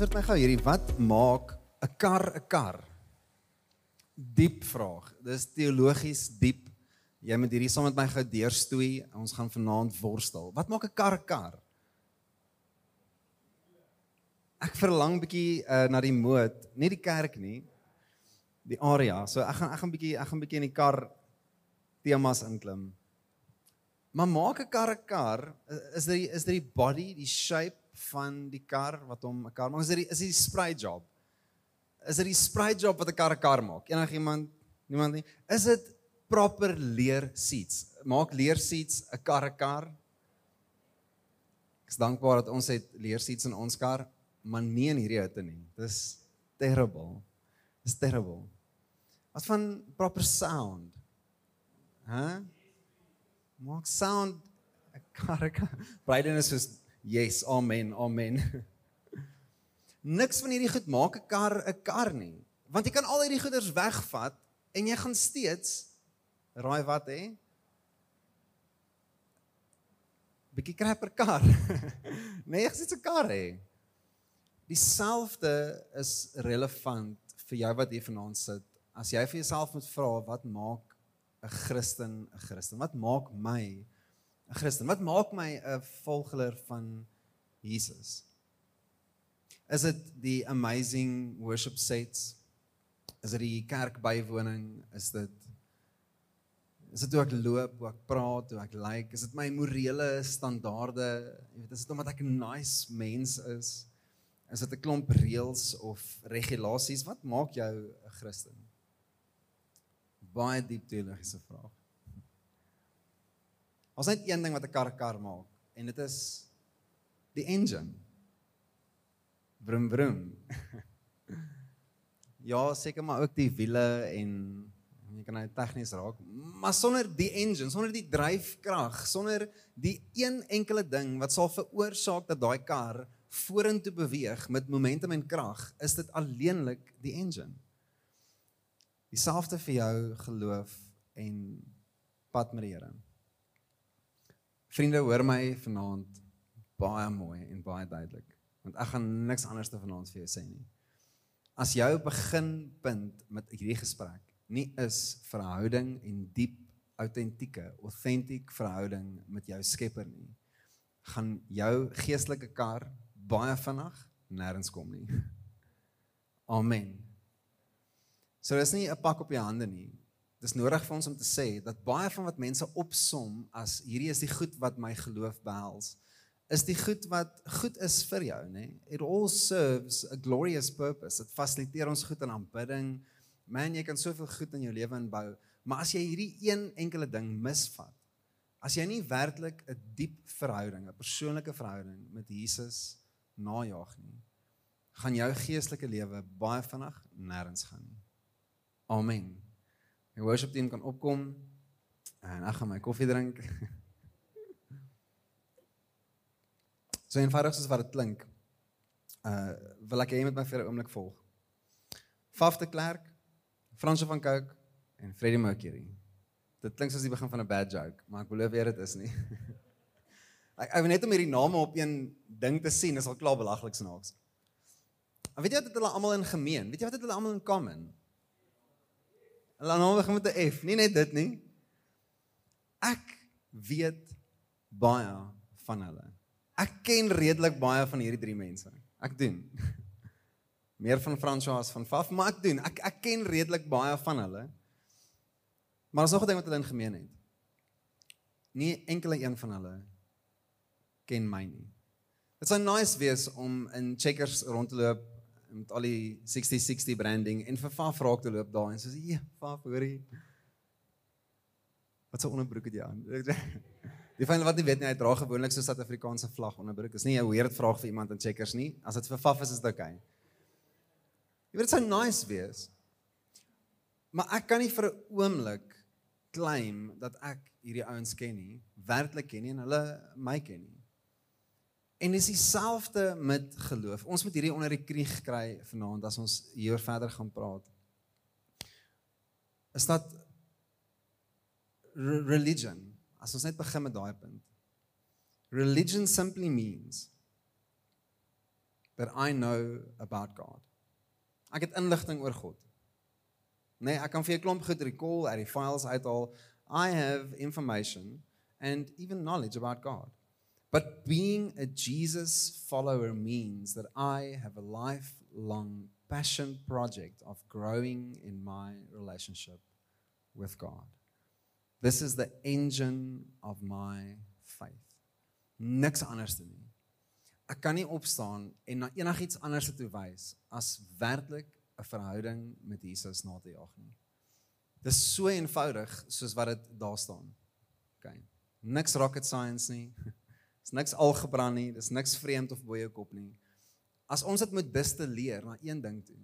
[0.00, 1.50] Antwoord my gou hierdie, wat maak
[1.84, 2.76] 'n kar 'n kar?
[4.16, 5.12] Diep vraag.
[5.20, 6.70] Dis teologies diep.
[7.20, 9.04] Jy moet hierdie saam met my gou deurstoei.
[9.12, 10.52] Ons gaan vanaand worstel.
[10.56, 11.60] Wat maak 'n kar 'n kar?
[14.62, 17.62] Ek verlang bietjie uh, na die moed, nie die kerk nie.
[18.64, 19.26] Die area.
[19.26, 21.10] So ek gaan ek gaan bietjie ek gaan bietjie in die kar
[22.02, 22.90] temas inklim.
[24.12, 25.54] Maar maak 'n kar 'n kar,
[25.94, 27.79] is dit is dit die body, die shape
[28.10, 29.82] van die kar wat hom 'n kar maak?
[29.82, 31.04] Is dit is dit die spray job?
[32.08, 33.90] Is dit die spray job wat 'n kar 'n kar maak?
[33.90, 34.50] Enigiemand?
[34.88, 35.24] Niemand nie.
[35.48, 35.96] Is dit
[36.28, 37.86] proper leer seats?
[38.04, 39.86] Maak leer seats 'n kar 'n kar?
[41.84, 44.08] Ek is dankbaar dat ons het leer seats in ons kar,
[44.42, 45.66] maar nie in hierdie hitte nie.
[45.76, 46.18] Dis
[46.58, 47.22] terrible.
[47.84, 48.48] Dis terrible.
[49.32, 50.92] Wat van proper sound?
[52.06, 52.16] Hæ?
[52.16, 52.40] Huh?
[53.60, 54.40] maak sound
[54.94, 55.50] 'n karre.
[56.04, 58.40] Bryden is soos yes, amen, amen.
[60.20, 62.44] Niks van hierdie goed maak 'n kar 'n kar nie.
[62.72, 64.36] Want jy kan al hierdie goeders wegvat
[64.72, 65.90] en jy gaan steeds
[66.54, 67.34] raai wat hè?
[70.54, 71.44] Bietjie krapper kar.
[72.50, 73.58] nee, ek sê 'n kar hè.
[74.70, 77.18] Dieselfde is relevant
[77.50, 78.64] vir jou wat hier vanaand sit.
[78.94, 80.96] As jy vir jouself moet vra wat maak
[81.42, 82.78] 'n Christen 'n Christen?
[82.78, 83.84] Wat maak my
[84.50, 84.86] 'n Christen?
[84.86, 87.06] Wat maak my 'n volgeler van
[87.60, 88.24] Jesus?
[89.68, 92.34] Is dit die amazing worship sets?
[93.22, 94.84] Is dit die kerkbywoning?
[94.94, 95.30] Is dit
[96.92, 98.82] Is dit hoe ek loop, hoe ek praat, hoe ek lyk?
[98.82, 99.14] Like?
[99.14, 101.38] Is dit my morele standaarde?
[101.54, 103.86] Jy weet, is dit omdat ek 'n nice mens is?
[104.50, 107.06] Is dit 'n klomp reëls of regulasies?
[107.06, 108.70] Wat maak jou 'n Christen?
[110.34, 111.72] baie diep teologiese vraag.
[114.00, 115.44] Ons het een ding wat 'n kar kar maak
[115.76, 116.48] en dit is
[117.36, 117.92] die engine.
[119.58, 120.18] Brum brum.
[122.52, 124.30] ja, seker maar ook die wiele en
[125.10, 126.16] jy kan nou tegnies raak,
[126.62, 129.44] maar sonder die engine, sonder die dryfkrag, sonder
[129.74, 135.26] die een enkele ding wat sal veroorsaak dat daai kar vorentoe beweeg met momentum en
[135.26, 137.52] krag, is dit alleenlik die engine.
[139.10, 140.72] Dieselfde vir jou geloof
[141.14, 141.36] en
[142.30, 142.94] pad met die Here.
[144.70, 146.18] Vriende, hoor my vanaand
[146.78, 150.44] baie mooi en baie duidelik, want ek gaan niks anders te vanaand vir jou sê
[150.46, 150.62] nie.
[151.60, 156.54] As jou beginpunt met hierdie gesprek nie is verhouding en diep
[157.02, 160.28] autentieke, authentic verhouding met jou Skepper nie,
[161.14, 164.00] gaan jou geestelike kar baie vinnig
[164.30, 165.06] nêrens kom nie.
[166.58, 166.94] Amen.
[168.40, 169.90] So dis nie 'n pak op die hande nie.
[170.40, 174.08] Dis nodig vir ons om te sê dat baie van wat mense opsom as hierdie
[174.12, 175.94] is die goed wat my geloof behels,
[176.50, 178.64] is die goed wat goed is vir jou, nê?
[178.90, 181.22] It all serves a glorious purpose.
[181.22, 182.88] Dit fasiliteer ons goed in aanbidding.
[183.46, 185.26] Man, jy kan soveel goed in jou lewe inbou,
[185.68, 187.92] maar as jy hierdie een enkele ding misvat,
[188.64, 192.96] as jy nie werklik 'n diep verhouding, 'n persoonlike verhouding met Jesus
[193.36, 194.18] najag nie,
[194.92, 198.02] gaan jou geestelike lewe baie vinnig nêrens gaan nie.
[198.88, 199.49] Amen.
[200.20, 201.20] Die worship team kan opkom
[202.20, 203.38] en ek gaan my koffie drink.
[207.10, 208.26] so eenvoudig soos wat dit klink.
[209.24, 209.54] Uh
[209.88, 211.14] wil ek hê jy moet my vir 'n oomblik volg.
[212.36, 213.06] Faf de Klerk,
[213.80, 214.52] Franso van Cooke
[215.00, 215.86] en Freddie Mercury.
[216.60, 219.08] Dit klink soos die begin van 'n bad joke, maar ek belowe dit is nie.
[220.62, 223.40] ek ek weet net om hierdie name op een ding te sien, is al klaar
[223.40, 224.12] belaglik snaaks.
[225.40, 226.68] Weet jy wat het hulle almal in gemeen?
[226.68, 227.88] Weet jy wat het hulle almal in common?
[229.60, 231.30] Hulle naam begin met 'n F, nie net dit nie.
[232.80, 233.18] Ek
[233.50, 234.14] weet
[234.68, 235.16] baie
[235.66, 236.06] van hulle.
[236.56, 238.72] Ek ken redelik baie van hierdie drie mense.
[239.00, 239.36] Ek doen.
[240.84, 242.58] Meer van François van Faf, maar ek doen.
[242.64, 244.48] Ek ek ken redelik baie van hulle.
[245.90, 247.10] Maar daar's nog 'n ding wat hulle in gemeen het.
[248.52, 249.82] Nie enkele een van hulle
[251.04, 251.68] ken my nie.
[252.38, 255.19] Dit sou nice wees om in Checkers rond te loop
[255.50, 259.20] met al die 6060 branding en vir Faf raak te loop daar en sê ja,
[259.38, 260.00] Faf, hoorie.
[262.10, 263.04] Wat 'n onderbroek het jy aan?
[264.20, 266.92] Die fyn wat jy weet nie, hy dra gewoonlik so Suid-Afrikaanse vlag onderbroek.
[266.92, 268.76] Dis nie 'n weird vraag vir iemand in Checkers nie.
[268.84, 269.94] As dit vir Faf is, is dit oukei.
[271.52, 272.68] Jy weet dit sou nice wees.
[274.12, 275.74] Maar ek kan nie vir 'n oomblik
[276.32, 280.79] claim dat ek hierdie ouens ken nie, werklik ken nie en hulle my ken nie.
[282.00, 284.06] En dis dieselfde met geloof.
[284.08, 287.66] Ons moet hierdie onder die krieg kry vanaand as ons hier verder gaan praat.
[289.76, 290.06] Is dat
[291.94, 292.78] religion?
[293.20, 294.40] As ons net begin met daai punt.
[295.52, 297.10] Religion simply means
[298.96, 300.62] that I know about God.
[301.52, 302.56] Ek het inligting oor God.
[303.80, 306.32] Nee, ek kan vir 'n klomp goed recall uit die files uithaal.
[306.70, 308.22] I have information
[308.58, 310.08] and even knowledge about God.
[310.72, 318.18] But being a Jesus follower means that I have a lifelong passion project of growing
[318.24, 319.60] in my relationship
[320.34, 320.86] with God.
[321.82, 324.94] This is the engine of my faith.
[325.58, 326.66] Niks anders te nie.
[327.50, 332.82] Ek kan nie opstaan en na enigiets anders te wys as werklik 'n verhouding met
[332.82, 333.92] Jesus na te jaag nie.
[334.82, 337.34] Dis so eenvoudig soos wat dit daar staan.
[337.98, 338.12] OK.
[338.60, 339.92] Niks rocket science nie.
[340.70, 343.32] Dis niks algebra nie, dis niks vreemd of bo jou kop nie.
[344.06, 346.20] As ons dit moet distilleer na een ding toe.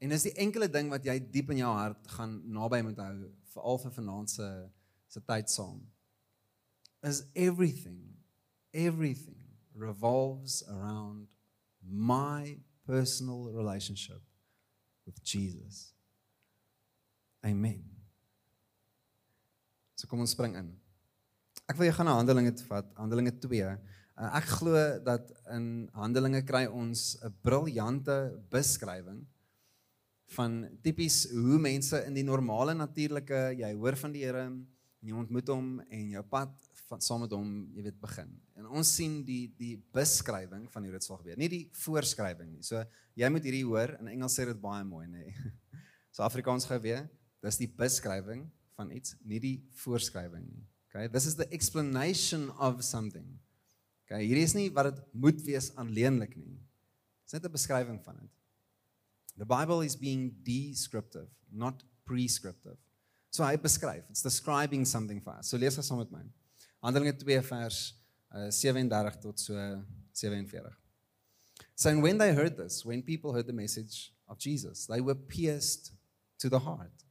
[0.00, 3.28] En dis die enkele ding wat jy diep in jou hart gaan naby moet hou
[3.52, 4.48] veral vir vanaand se
[5.12, 5.82] se tyd saam.
[7.04, 8.00] Is everything
[8.72, 9.36] everything
[9.76, 11.28] revolves around
[11.84, 12.56] my
[12.86, 14.22] personal relationship
[15.04, 15.92] with Jesus.
[17.44, 17.84] Amen.
[19.94, 20.72] So kom ons spring in.
[21.64, 23.68] Ek wil jy gaan na Handelinge vat, Handelinge 2.
[24.14, 29.22] Uh, ek glo dat in Handelinge kry ons 'n briljante beskrywing
[30.36, 34.66] van tipies hoe mense in die normale natuurlike jy hoor van die Here en
[35.00, 36.52] jy ontmoet hom en jou pad
[36.90, 38.28] van saam met hom jy weet begin.
[38.60, 42.62] En ons sien die die beskrywing van hoe dit sal gebeur, nie die voorskrywing nie.
[42.62, 42.84] So
[43.16, 45.32] jy moet hierdie hoor in Engels sê dit baie mooi nê.
[46.14, 47.08] So Afrikaans gou weer,
[47.42, 48.44] dis die beskrywing
[48.76, 50.62] van iets, nie die voorskrywing nie.
[50.94, 53.26] Okay, this is the explanation of something.
[54.06, 56.54] Okay, hierdie is nie wat dit moet wees aanleenlik nie.
[57.24, 58.30] Dis net 'n beskrywing van dit.
[59.36, 62.78] The Bible is being descriptive, not prescriptive.
[63.30, 65.48] So hy beskryf, it's describing something for us.
[65.48, 66.22] So lees dit saam met my.
[66.84, 67.94] Handelinge 2 vers
[68.30, 69.82] uh, 37 tot so
[70.12, 70.70] 47.
[71.74, 75.16] So and when they heard this, when people heard the message of Jesus, they were
[75.16, 75.92] pierced
[76.38, 77.03] to the heart.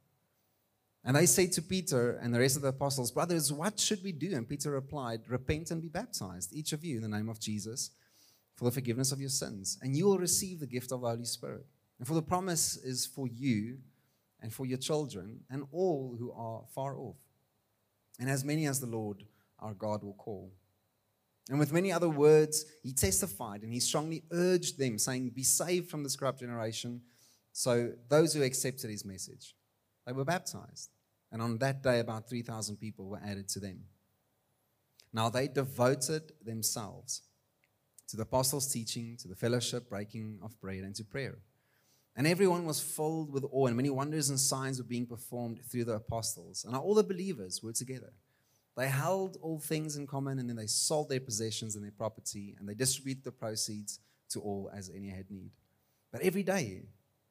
[1.05, 4.13] And they said to Peter and the rest of the apostles, Brothers, what should we
[4.13, 4.35] do?
[4.35, 7.91] And Peter replied, Repent and be baptized, each of you, in the name of Jesus,
[8.55, 11.25] for the forgiveness of your sins, and you will receive the gift of the Holy
[11.25, 11.65] Spirit.
[11.99, 13.79] And for the promise is for you
[14.41, 17.17] and for your children and all who are far off,
[18.19, 19.23] and as many as the Lord
[19.59, 20.53] our God will call.
[21.49, 25.89] And with many other words, he testified and he strongly urged them, saying, Be saved
[25.89, 27.01] from this corrupt generation.
[27.51, 29.55] So those who accepted his message,
[30.05, 30.92] they were baptized.
[31.33, 33.79] And on that day, about 3,000 people were added to them.
[35.11, 37.23] Now they devoted themselves
[38.07, 41.39] to the apostles' teaching, to the fellowship, breaking of bread, and to prayer.
[42.15, 45.85] And everyone was filled with awe, and many wonders and signs were being performed through
[45.85, 46.65] the apostles.
[46.65, 48.13] And all the believers were together.
[48.77, 52.55] They held all things in common, and then they sold their possessions and their property,
[52.59, 55.49] and they distributed the proceeds to all as any had need.
[56.11, 56.83] But every day,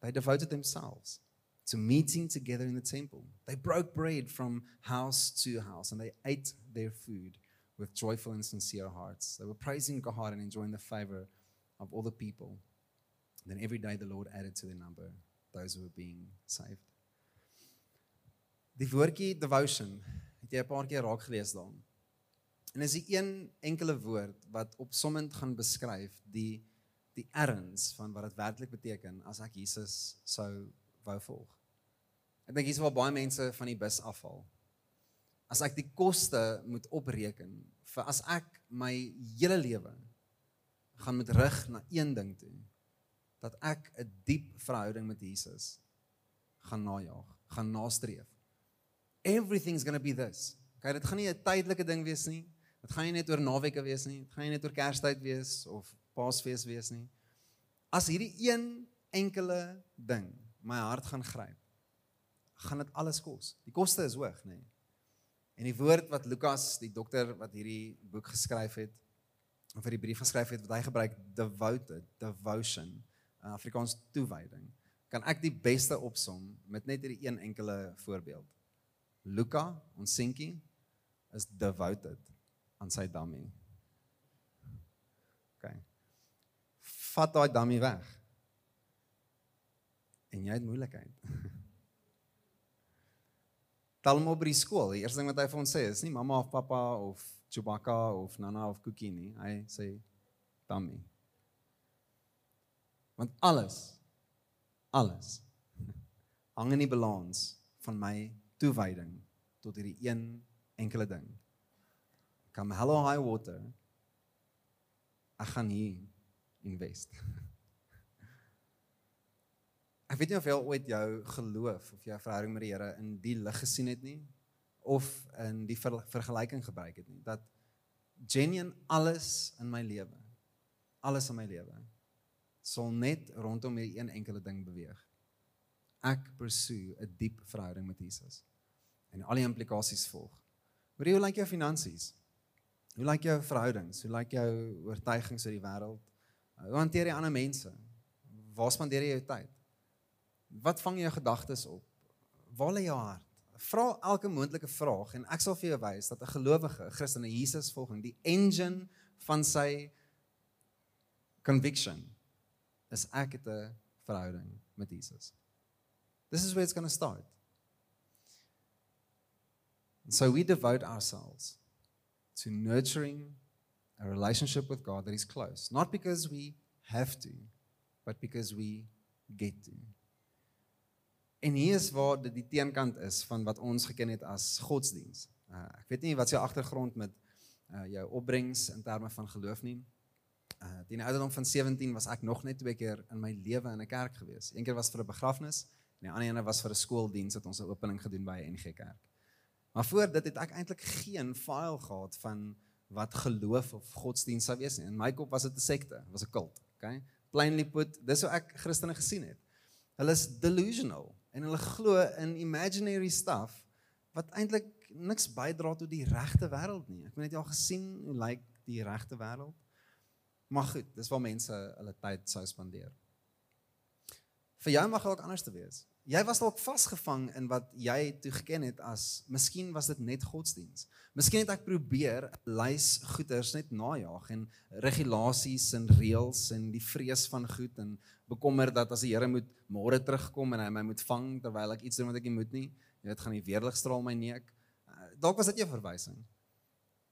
[0.02, 1.20] they devoted themselves
[1.66, 3.24] to meeting together in the temple.
[3.46, 7.38] They broke bread from house to house, and they ate their food
[7.78, 9.36] with joyful and sincere hearts.
[9.36, 11.28] They were praising God and enjoying the favor
[11.80, 12.58] of all the people.
[13.46, 15.12] Then every day the Lord added to their number
[15.52, 16.80] those who were being saved.
[18.78, 19.98] Die woordjie devotion
[20.40, 21.82] het jy 'n paar keer raak gelees daarin.
[22.74, 26.64] En is die een enkele woord wat opsommend gaan beskryf die
[27.14, 30.72] die erns van wat dit werklik beteken as ek Jesus sou
[31.04, 31.50] wou volg.
[32.48, 34.42] Ek dink hier's waar baie mense van die bus afval.
[35.52, 37.52] As ek die koste moet opreken
[37.92, 38.92] vir as ek my
[39.38, 39.92] hele lewe
[41.02, 42.54] gaan met rig na een ding toe
[43.42, 45.80] dat ek 'n diep verhouding met Jesus
[46.70, 48.28] gaan najaag, gaan nastreef.
[49.22, 50.56] Everything's going to be this.
[50.78, 52.46] Okay, dit gaan nie 'n tydelike ding wees nie.
[52.80, 54.20] Dit gaan nie net oor naweke wees nie.
[54.24, 57.08] Dit gaan nie net oor Kerstyd wees of Paasfees wees nie.
[57.90, 60.32] As hierdie een enkele ding
[60.66, 61.58] my hart gaan gryp,
[62.66, 63.54] gaan dit alles kos.
[63.66, 64.60] Die koste is hoog, nê.
[65.58, 68.94] En die woord wat Lukas, die dokter wat hierdie boek geskryf het,
[69.76, 72.90] of hierdie brief geskryf het, wat hy gebruik, devoted, devotion,
[73.42, 74.64] uh, Afrikaans toewyding,
[75.12, 78.46] kan ek die beste opsom met net hierdie een enkele voorbeeld.
[79.22, 79.68] Luka,
[80.00, 80.54] ons seentjie,
[81.36, 82.32] is devoted
[82.82, 83.44] aan sy dummy.
[85.58, 85.68] OK.
[87.12, 88.08] Vat daai dummy weg.
[90.32, 91.12] En jy het moeilikheid.
[94.02, 94.96] Op by die skool.
[94.96, 97.22] Die eerste ding wat hy vir ons sê is nie mamma of pappa of
[97.52, 99.30] Chewbacca of Nana of Cookie nie.
[99.38, 99.92] Hy sê
[100.70, 100.98] dummy.
[103.20, 103.78] Want alles
[104.92, 105.38] alles
[106.58, 108.16] hang in die balans van my
[108.60, 109.14] toewyding
[109.64, 110.42] tot hierdie een
[110.80, 111.24] enkele ding.
[112.52, 113.60] Come hello high water.
[115.40, 115.96] Ek gaan hier
[116.66, 117.14] invest.
[120.12, 121.06] Ek weet nie of jy ooit jou
[121.38, 124.18] geloof of jou verhouding met die Here in die lig gesien het nie
[124.82, 125.06] of
[125.40, 127.40] in die ver, vergelyking gebruik het nie dat
[128.28, 130.18] genuen alles in my lewe
[131.00, 131.80] alles in my lewe
[132.62, 134.98] sal net rondom hierdie een enkele ding beweeg.
[136.06, 138.44] Ek pursue 'n diep verhouding met Jesus.
[139.10, 140.32] En al die implikasies volg.
[140.96, 142.14] Hoe lyk like jou finansies?
[142.94, 144.02] Hoe lyk like jou verhoudings?
[144.02, 146.00] Hoe lyk like jou oortuigings oor die wêreld?
[146.54, 147.72] Hoe hanteer jy ander mense?
[148.54, 149.50] Waar spandeer jy jou tyd?
[150.60, 151.84] Wat vang jou gedagtes op?
[152.56, 153.24] Waar lê jou hart?
[153.62, 157.72] Vra elke moontlike vraag en ek sal vir jou wys dat 'n gelowige, Christen, Jesus
[157.72, 158.88] volging, die engine
[159.26, 159.92] van sy
[161.42, 162.02] conviction
[162.90, 165.32] is ek het 'n verhouding met Jesus.
[166.30, 167.24] This is where it's going to start.
[170.04, 171.58] And so we devote ourselves
[172.42, 173.36] to nurturing
[174.00, 177.30] a relationship with God that is close, not because we have to,
[178.04, 178.88] but because we
[179.36, 179.72] get to.
[181.42, 185.24] En hier is waar dit die teenkant is van wat ons geken het as godsdiens.
[185.50, 187.10] Uh, ek weet nie wat sy agtergrond met
[187.74, 189.80] uh, jou opbrengs in terme van geloof nie.
[190.62, 193.72] Uh, teen die ouderdom van 17 was ek nog net twee keer in my lewe
[193.74, 194.52] in 'n kerk gewees.
[194.54, 195.64] Een keer was vir 'n begrafnis
[195.98, 198.54] en die ander ene was vir 'n skooldiens wat ons 'n opening gedoen by 'n
[198.54, 199.02] NG Kerk.
[199.72, 202.54] Maar voor dit het ek eintlik geen file gehad van
[202.86, 204.86] wat geloof of godsdiens sou wees nie.
[204.86, 207.02] In my kop was dit 'n sekte, was 'n kult, okay?
[207.30, 209.38] Plainly put, dis hoe ek Christene gesien het.
[209.96, 213.58] Hulle is delusional en hulle glo in imaginary stuff
[214.16, 217.06] wat eintlik niks bydra tot die regte wêreld nie.
[217.06, 219.56] Ek het net al gesien hoe lyk die regte wêreld.
[220.52, 222.92] Maar goed, dis waar mense hulle tyd sou spandeer.
[224.62, 225.86] Vir jou mag dalk anders te wees.
[226.02, 230.24] Jy was dalk vasgevang in wat jy toe geken het as miskien was dit net
[230.26, 230.88] godsdiens.
[231.14, 234.40] Miskien het ek probeer lys goeders net najag en
[234.82, 237.92] regulasies en reëls en die vrees van goed en
[238.26, 241.84] bekommer dat as die Here moet môre terugkom en hy my moet vang terwyl ek
[241.86, 242.64] iets doen wat ek nie moet nie,
[243.04, 244.50] jy weet gaan die weerligstraal my neek.
[244.90, 246.18] Uh, dalk was dit jou verwysing.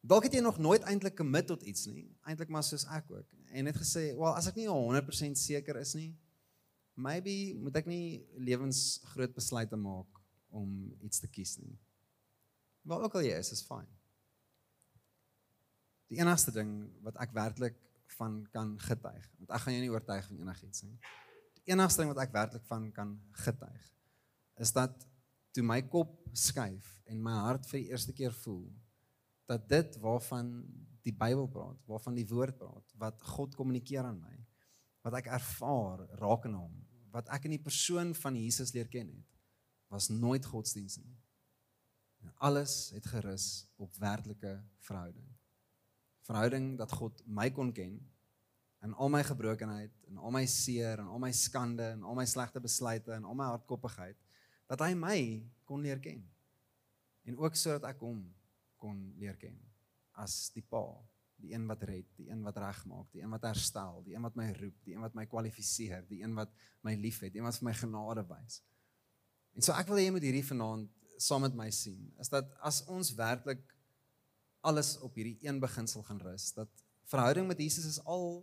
[0.03, 3.39] Dalk het jy nog nooit eintlik commit tot iets nie, eintlik maar soos ek ook
[3.55, 6.17] en het gesê, "Wel, as ek nie 100% seker is nie,
[7.01, 11.77] maybe moet ek nie lewensgroot besluite maak om iets te kies nie.
[12.87, 13.89] Waar ook al jy is, is fyn.
[16.11, 16.73] Die enigste ding
[17.07, 17.79] wat ek werklik
[18.17, 20.97] van kan getuig, want ek gaan jou nie oortuig van enigiets nie.
[21.61, 23.15] Die enigste ding wat ek werklik van kan
[23.45, 23.89] getuig
[24.61, 25.07] is dat
[25.57, 28.67] toe my kop skuif en my hart vir die eerste keer voel
[29.49, 30.51] dat dit waarvan
[31.03, 34.37] die Bybel praat, waarvan die woord praat, wat God kommunikeer aan my,
[35.07, 36.75] wat ek ervaar raak in hom,
[37.15, 39.27] wat ek in die persoon van Jesus leer ken het,
[39.91, 41.17] was nooit godsdiens nie.
[42.21, 45.27] En alles het gerus op werklike verhouding.
[46.29, 47.99] Verhouding dat God my kon ken
[48.85, 52.25] in al my gebrokenheid, in al my seer, in al my skande, in al my
[52.29, 54.17] slegte besluite, in al my hardkoppigheid,
[54.71, 55.19] dat hy my
[55.69, 56.23] kon leer ken.
[57.29, 58.23] En ook sodat ek hom
[58.81, 59.59] kon leer ken
[60.21, 60.85] as die Pa
[61.41, 64.37] die een wat red, die een wat regmaak, die een wat herstel, die een wat
[64.39, 66.53] my roep, die een wat my kwalifiseer, die een wat
[66.87, 68.61] my liefhet, die een wat vir my genade wys.
[69.57, 72.49] En so ek wil hê jy moet hierdie vanaand saam met my sien, is dat
[72.65, 73.63] as ons werklik
[74.65, 78.43] alles op hierdie een beginsel gaan rus, dat verhouding met Jesus is al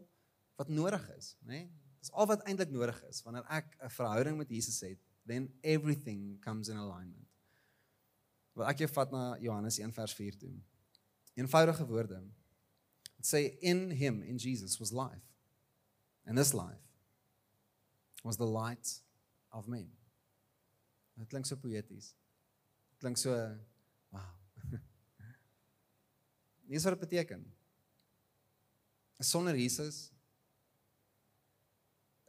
[0.57, 1.61] wat nodig is, né?
[1.61, 1.67] Nee?
[2.01, 6.39] Dis al wat eintlik nodig is wanneer ek 'n verhouding met Jesus het, then everything
[6.41, 7.27] comes in alignment.
[8.53, 10.53] Wat ek jou vat na Johannes 1 vers 4 toe.
[11.33, 12.23] Eenvoudige woorde.
[13.27, 15.25] Say in him in Jesus was life.
[16.25, 16.79] And this life
[18.24, 18.88] was the light
[19.51, 19.89] of men.
[21.19, 22.13] Dit klink so poeties.
[22.91, 23.34] Dit klink so
[24.15, 24.31] wow.
[26.69, 27.43] Nie wat dit beteken.
[29.19, 30.07] Sonder Jesus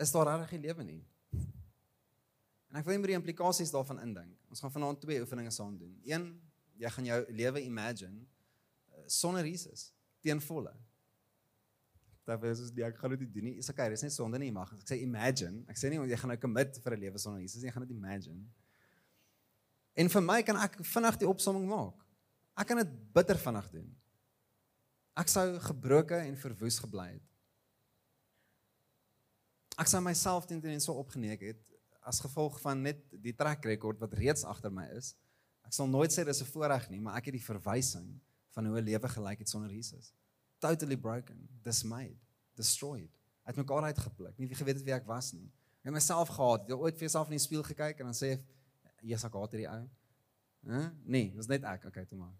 [0.02, 1.00] is daar regtig nie lewe nie.
[2.72, 4.34] En ek wil net met die implikasies daarvan indink.
[4.50, 5.94] Ons gaan vanaand twee oefeninge saam doen.
[6.10, 6.26] Een,
[6.82, 9.92] jy gaan jou lewe imagine eh, sonder Jesus
[10.26, 10.74] teen volle.
[12.28, 13.54] Dat is die ek gaan dit doen nie.
[13.62, 14.68] Is okay, dis net sonde nie mag.
[14.76, 15.62] Ek sê imagine.
[15.72, 17.70] Ek sê nie jy gaan nou commit vir 'n lewe sonder Jesus nie.
[17.70, 18.44] Jy gaan dit imagine.
[19.96, 22.04] En vir my kan ek vinnig die opsomming maak.
[22.58, 23.88] Ek kan dit bitter vinnig doen.
[25.16, 27.24] Ek sou gebroke en verwoes gebly het.
[29.78, 31.64] Ek sou myself teen teen so opgeneek het
[32.08, 35.14] as gevolg van net die trek rekord wat reeds agter my is.
[35.66, 38.20] Ek sal nooit sê dis 'n voorreg nie, maar ek het die verwysing
[38.54, 40.12] van hoe 'n lewe gelyk het sonder Jesus.
[40.58, 42.18] Totally broken, dismayed,
[42.58, 43.10] destroyed.
[43.42, 44.36] Uit mekaar uitgepluk.
[44.38, 45.46] Nie geweet het wie ek was nie.
[45.80, 46.66] Ek het myself gehaat.
[46.68, 48.38] Jy ooit vir jouself in die spieël gekyk en dan sê jy,
[49.00, 49.88] "Jesus, ek haat hierdie ou."
[50.66, 50.90] Hæ?
[51.04, 51.84] Nee, dis net ek.
[51.84, 52.34] Okay, toe maar.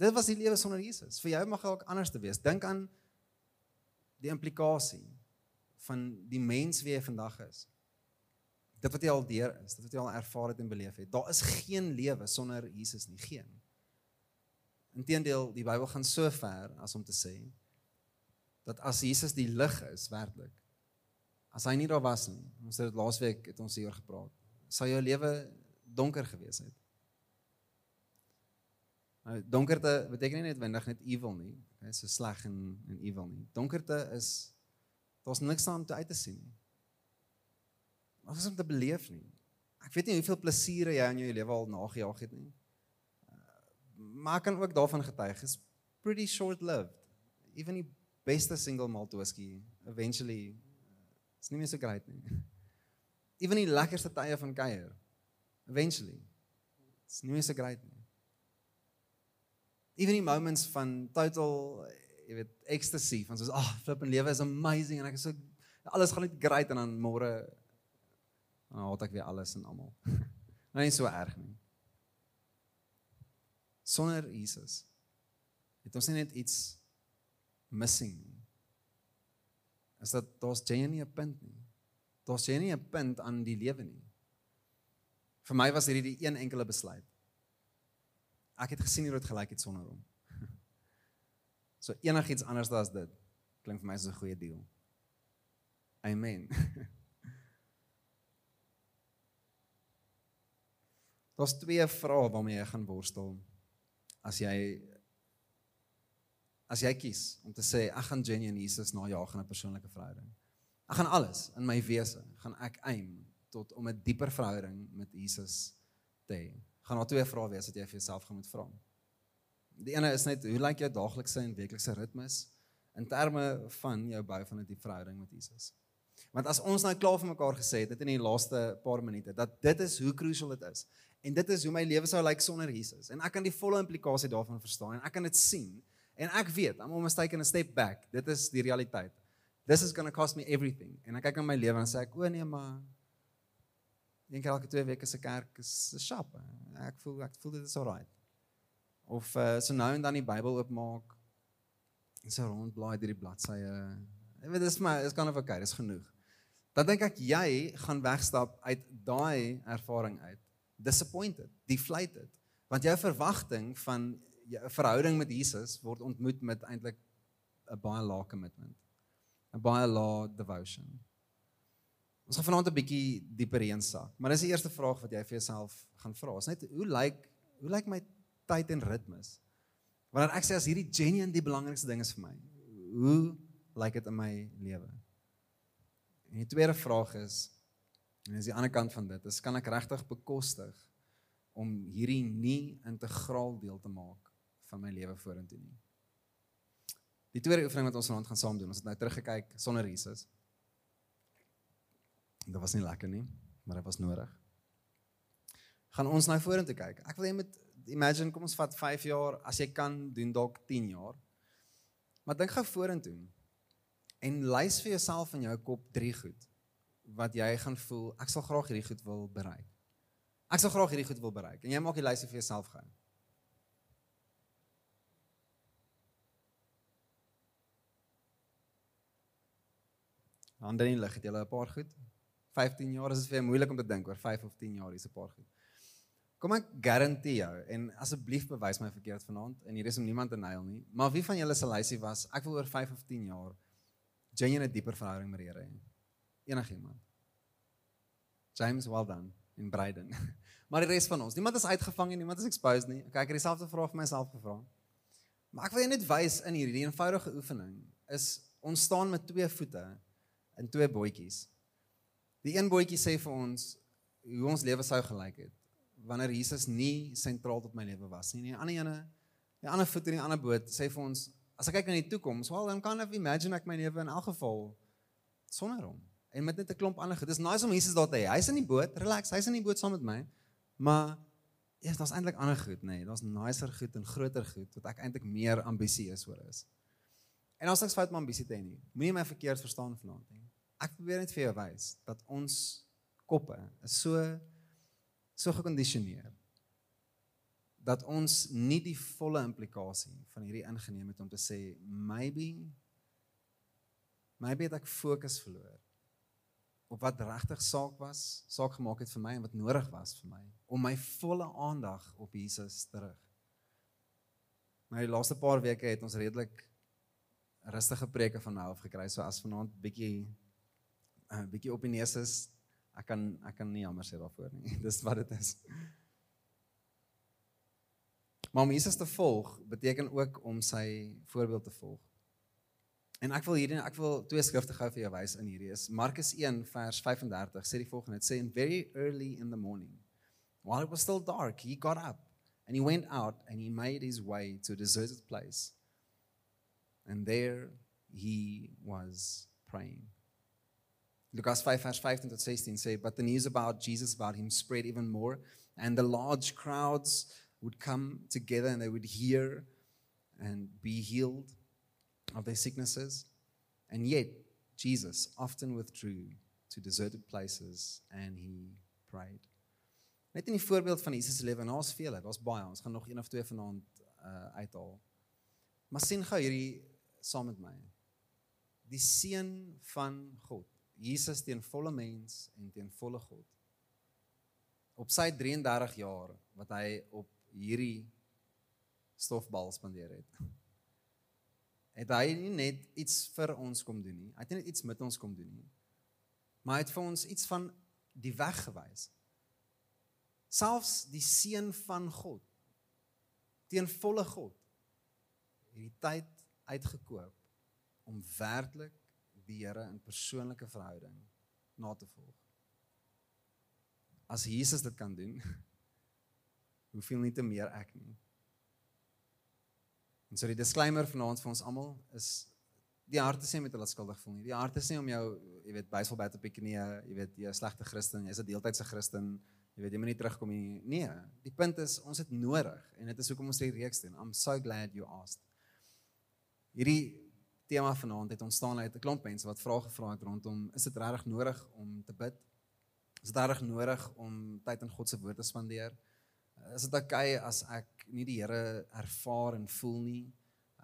[0.00, 1.20] Dit was die lewe sonder Jesus.
[1.20, 2.38] Vir jou mag dalk anders te wees.
[2.38, 2.88] Dink aan
[4.16, 5.04] die implikasie
[5.86, 7.66] van die mens wie jy vandag is.
[8.80, 11.10] Dit wat jy al deur is, dit wat jy al ervaar het en beleef het.
[11.12, 13.59] Daar is geen lewe sonder Jesus nie, geen.
[14.98, 17.34] Inteendeel, die Bybel gaan so ver as om te sê
[18.68, 20.52] dat as Jesus die lig is werklik,
[21.56, 24.34] as hy nie daar was nie, ons het dit laasweek het ons hieroor gepraat,
[24.70, 25.30] sou jou lewe
[25.82, 26.76] donker gewees het.
[29.26, 32.56] Nou donkerte beteken nie noodwendig net evil nie, okay, so sleg en
[32.88, 33.44] en evil nie.
[33.56, 34.30] Donkerte is
[35.26, 36.54] daar's niks aan om te uit te sien nie.
[38.26, 39.26] Wat is om te beleef nie.
[39.84, 42.50] Ek weet nie hoeveel plesiere jy in jou lewe al nagejaag het nie.
[44.00, 45.58] Maar kan ook daarvan getuig is
[46.00, 46.96] pretty short lived.
[47.54, 47.86] Even die
[48.22, 50.56] beste single malt whisky eventually
[51.40, 52.22] is nie meer so great nie.
[53.42, 54.90] Even die lekkerste tye van kuier
[55.70, 56.20] eventually
[57.06, 57.96] is nie meer so great nie.
[60.00, 61.86] Even die moments van total
[62.30, 65.26] jy weet ecstasy van soos ag oh, flip en lewe is amazing en ek is
[65.26, 65.34] so
[65.90, 67.30] alles gaan net great en dan môre
[68.70, 69.92] dan haat ek weer alles en almal.
[70.70, 71.50] Nou nie so erg nie.
[73.90, 74.84] Sonder Jesus
[75.82, 76.78] het ons net iets
[77.74, 78.36] missing nie.
[80.04, 81.58] Is dat daar's genuine 'n punt nie.
[82.24, 84.04] Daar's genuine 'n punt aan die lewe nie.
[85.42, 87.04] Vir my was hierdie die een enkele besluit.
[88.56, 90.04] Ek het gesien hoe dit gelyk het sonder hom.
[91.80, 93.10] So enigiets anders as dit
[93.64, 94.66] klink vir my so 'n goeie deal.
[96.00, 96.48] Amen.
[101.36, 103.49] Daar's twee vrae waarmee jy gaan worstel
[104.22, 104.54] as jy
[106.70, 110.28] as jy kies om te sê ek gaan genuine Jesus najag in 'n persoonlike verhouding.
[110.90, 115.10] Ek gaan alles in my wese gaan ek aim tot om 'n dieper verhouding met
[115.12, 115.74] Jesus
[116.26, 116.52] te hê.
[116.82, 118.66] Gaan daar twee vrae wees wat jy vir jouself gaan moet vra.
[119.70, 122.46] Die ene is net hoe lyk jou daaglikse en weeklikse ritmes
[122.96, 125.72] in terme van jou bou van 'n diep verhouding met Jesus?
[126.32, 129.32] Want as ons nou klaar vir mekaar gesê het dit in die laaste paar minute
[129.32, 130.86] dat dit is hoe crucial dit is
[131.20, 133.10] en dit is hoe my lewe sou lyk sonder Jesus.
[133.12, 135.72] En ek kan die volle implikasie daarvan verstaan en ek kan dit sien.
[136.20, 138.06] En ek weet I'm almost taking a step back.
[138.12, 139.12] Dit is die realiteit.
[139.68, 140.96] This is going to cost me everything.
[141.06, 142.80] En ek kyk na my lewe en sê ek o nee maar
[144.30, 146.36] dink elke twee weke se kerk is shop
[146.86, 148.08] ek voel ek voel dit is alright.
[149.10, 151.16] Of uh, so nou en dan die Bybel oopmaak
[152.24, 153.74] en so rondblaai deur die bladsye.
[154.40, 156.04] Ek weet dis maar is kind of okay dis genoeg.
[156.76, 160.38] Dan dink ek jy gaan wegstap uit daai ervaring uit
[160.82, 162.28] disappointed, deflated.
[162.70, 164.10] Want jou verwagting van
[164.50, 166.98] jou verhouding met Jesus word ontmoet met eintlik
[167.70, 168.76] 'n baie lae commitment.
[169.54, 170.86] 'n Baie lae devotion.
[172.26, 175.38] Ons gaan vanaand 'n bietjie dieper insak, maar dis die eerste vraag wat jy vir
[175.38, 176.36] jouself gaan vra.
[176.38, 177.28] Is net hoe lyk
[177.60, 178.00] hoe lyk my
[178.46, 179.40] tyd en ritmes?
[180.10, 182.34] Wanneer ek sê as hierdie genuine die belangrikste ding is vir my,
[182.94, 183.36] hoe
[183.76, 184.88] lyk dit in my lewe?
[186.30, 187.50] En die tweede vraag is
[188.28, 190.74] En as die ander kant van dit, is kan ek regtig bekostig
[191.56, 194.28] om hierdie nie integraal deel te maak
[194.70, 195.78] van my lewe vorentoe nie.
[197.34, 200.26] Die tweede oefening wat ons vanaand gaan saam doen, ons het nou teruggekyk sonder Jesus.
[202.44, 203.24] Dit was nie lekker nie,
[203.64, 204.30] maar dit was nodig.
[205.96, 207.02] Gaan ons nou vorentoe kyk.
[207.06, 207.58] Ek wil jy met
[207.90, 211.18] imagine kom ons vat 5 jaar, as jy kan doen dalk 10 jaar.
[212.26, 213.16] Maar dink gou vorentoe.
[214.20, 216.49] En lys vir jouself in jou kop 3 goed
[217.16, 219.68] wat jy gaan voel ek sal graag hierdie goed wil bereik.
[220.50, 222.86] Ek sal graag hierdie goed wil bereik en jy maak die lysie vir jouself gou.
[230.60, 231.88] Hande in lig, het jy 'n paar goed?
[232.52, 235.06] 15 jaar is dit vir moeilik om te dink oor 5 of 10 jaar is
[235.06, 235.46] 'n paar goed.
[236.38, 240.30] Kom ek garandeer jou en asseblief bewys my verkeerd vanaand en hier is om niemand
[240.30, 243.02] te nail nie, maar wie van julle se lysie was ek wil oor 5 of
[243.02, 243.56] 10 jaar
[244.34, 245.89] genuine dieper verhouding met die Here hê?
[246.44, 247.00] Enigiemand.
[248.52, 250.10] James well done in Bryden.
[250.70, 253.00] Maar die res van ons, niemand is uitgevang en niemand is exposed nie.
[253.08, 254.52] Okay, ek het dieselfde vraag vir myself gevra.
[255.50, 257.72] Maar ek wil net wys in hierdie eenvoudige oefening
[258.14, 258.26] is
[258.62, 259.82] ons staan met twee voete
[260.62, 261.40] in twee bootjies.
[262.46, 263.72] Die een bootjie sê vir ons
[264.30, 265.56] hoe ons lewe sou gelyk het
[266.06, 268.52] wanneer Jesus nie sentraal tot my lewe was nie.
[268.52, 268.94] Die ander ene,
[269.58, 271.26] die ander voet in die ander boot sê vir ons
[271.58, 274.14] as ek kyk na die toekoms, well, dan kan ek imagine ek my lewe in
[274.14, 274.70] elk geval
[275.50, 275.98] sonder hom
[276.30, 277.28] en met net 'n klomp ander goed.
[277.28, 278.26] Dis nice om Jesus daar te hê.
[278.28, 280.26] Hy's in die boot, relax, hy's in die boot saam met my.
[280.76, 281.18] Maar
[281.78, 282.86] ja, daar's eintlik ander goed, nê.
[282.86, 286.66] Nee, daar's nicer goed en groter goed wat ek eintlik meer ambisieus oor is.
[287.58, 288.80] En ons niks fout met ambisie te hê nie.
[288.92, 290.46] Moenie my verkeerd verstaan vanaand nie.
[290.80, 292.86] Ek probeer net vir jou wys dat ons
[293.26, 294.40] koppe is so
[295.40, 296.28] so gekondisioneer
[297.80, 302.50] dat ons nie die volle implikasie van hierdie ingeneem het om te sê maybe
[304.42, 305.78] maybe dat ek fokus verloor
[306.90, 310.32] op wat regtig saak was, saak gemaak het vir my en wat nodig was vir
[310.32, 313.18] my om my volle aandag op Jesus terug.
[314.90, 316.62] Maar die laaste paar weke het ons redelik
[317.74, 319.06] rustige preke van my af gekry.
[319.10, 320.26] So as vanaand bietjie
[321.30, 322.50] 'n uh, bietjie op die neus is,
[322.98, 324.78] ek kan ek kan nie jammer sê daarvoor nie.
[324.86, 325.56] Dis wat dit is.
[328.50, 332.09] Maar om Jesus te volg beteken ook om sy voorbeeld te volg.
[333.20, 335.88] En ek wil hierdie ek wil twee skrifte gou vir jou wys in hierdie is
[335.92, 338.16] Markus 1 vers 35 sê die volgende.
[338.16, 339.98] Dit sê in very early in the morning
[340.62, 342.24] while it was still dark he got up
[342.66, 345.72] and he went out and he made his way to a deserted place.
[347.06, 347.68] And there
[348.08, 350.00] he was praying.
[351.34, 354.86] Lukas 5 vers 15 tot 16 sê but the news about Jesus about him spread
[354.86, 355.40] even more
[355.76, 357.26] and the large crowds
[357.60, 359.66] would come together and they would hear
[360.40, 361.52] and be healed
[362.34, 363.24] of their sicknesses.
[363.90, 364.28] And yet,
[364.76, 366.30] Jesus often withdrew
[366.70, 368.72] to deserted places and he
[369.10, 369.46] prayed.
[370.32, 372.64] Net in die voorbeeld van Jesus se lewe, en daar's vele, daar's baie.
[372.64, 375.00] Ons gaan nog een of twee vanaand uh uithaal.
[375.88, 376.84] Maar sien gou hierdie
[377.20, 377.74] saam met my.
[378.90, 379.50] Die seun
[379.92, 383.46] van God, Jesus teen volle mens en teen volle God.
[384.94, 388.06] Op sy 33 jaar wat hy op hierdie
[389.20, 390.40] stofbal spandeer het
[392.00, 394.30] het hy nie net iets vir ons kom doen nie.
[394.36, 395.66] Hy het nie net iets met ons kom doen nie.
[396.64, 397.66] Maar hy het vir ons iets van
[398.12, 399.08] die weg gewys.
[400.50, 402.46] Selfs die seun van God
[403.70, 404.56] teen volle God
[405.70, 407.36] hierdie tyd uitgekoop
[408.10, 408.96] om werklik
[409.46, 411.14] die Here in persoonlike verhouding
[411.80, 412.36] na te volg.
[414.30, 415.38] As Jesus dit kan doen,
[416.94, 418.14] hoeveel nie te meer ek nie.
[420.30, 422.30] En so die disclaimer vanaand vir ons almal is
[423.10, 424.44] die harte sê met hulle skuldig voel nie.
[424.46, 425.22] Die harte sê om jou,
[425.66, 428.38] jy weet, by te op die knie, jy weet, jy is 'n slegte Christen, jy's
[428.38, 429.40] 'n deeltydse Christen,
[429.74, 430.82] jy weet, jy moet nie terugkom nie.
[430.84, 431.08] Nee,
[431.42, 434.14] die punt is ons het nodig en dit is hoekom ons hierdie reeks doen.
[434.14, 435.42] I'm so glad you asked.
[436.72, 437.30] Hierdie
[437.66, 440.96] tema vanaand het ontstaan uit 'n klomp mense wat vrae gevra het rondom is dit
[440.96, 442.34] regtig nodig om te bid?
[443.22, 445.92] Is dit regtig nodig om tyd in God se woord te spandeer?
[446.74, 450.22] Is dit oukei okay as ek nie die Here ervaar en voel nie.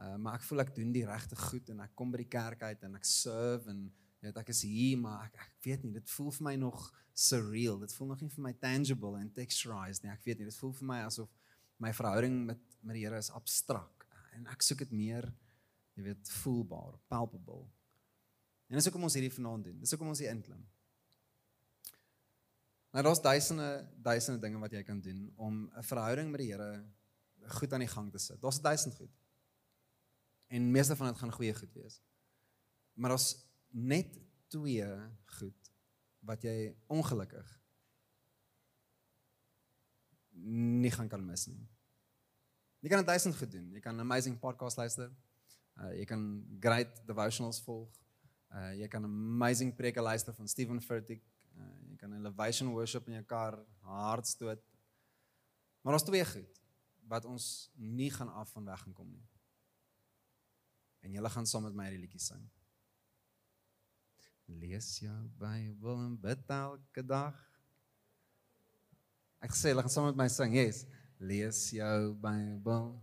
[0.00, 2.62] Uh maar ek voel ek doen die regte goed en ek kom by die kerk
[2.66, 3.86] uit en ek serve en
[4.20, 6.86] jy weet ek is hier maar ek ek weet nie dit voel vir my nog
[7.16, 7.80] surreal.
[7.80, 10.12] Dit voel nog nie vir my tangible en texturized nie.
[10.12, 11.32] Ek weet nie dit voel vir my asof
[11.82, 15.30] my verhouding met met die Here is abstrak en ek soek dit meer
[15.96, 17.64] jy weet voelbaar, palpable.
[18.68, 19.78] En dis hoekom ons hierdie vanaand doen.
[19.80, 20.60] Dis hoekom ons hier inklim.
[22.96, 26.84] Nou daar's duisende duisende dinge wat jy kan doen om 'n verhouding met die Here
[27.58, 28.40] goed aan die gang te sit.
[28.40, 29.10] Daar's duisend goed.
[30.46, 32.00] En meeste van dit gaan goeie goed wees.
[32.92, 33.36] Maar daar's
[33.68, 34.86] net twee
[35.24, 35.70] goed
[36.18, 37.60] wat jy ongelukkig
[40.80, 41.68] nie gaan kan mis nie.
[42.80, 43.72] Jy kan duisend goed doen.
[43.72, 45.12] Jy kan 'n amazing podcast luister.
[45.76, 47.90] Uh jy kan great devotionals volg.
[48.50, 51.22] Uh jy kan amazing preek luister van Stephen Furtick.
[51.56, 54.60] Uh jy kan 'n elevation worship in jou kar hardstoot.
[55.80, 56.60] Maar daar's twee goed
[57.08, 59.26] wat ons nie gaan af van weg gaan kom nie.
[61.00, 62.50] En julle gaan saam met my hierdie liedjie sing.
[64.46, 67.38] Lees jou Bybel en bid elke dag.
[69.40, 70.54] Ek sê hulle gaan saam met my sing.
[70.54, 70.84] Yes.
[71.18, 73.00] Lees jou Bybel.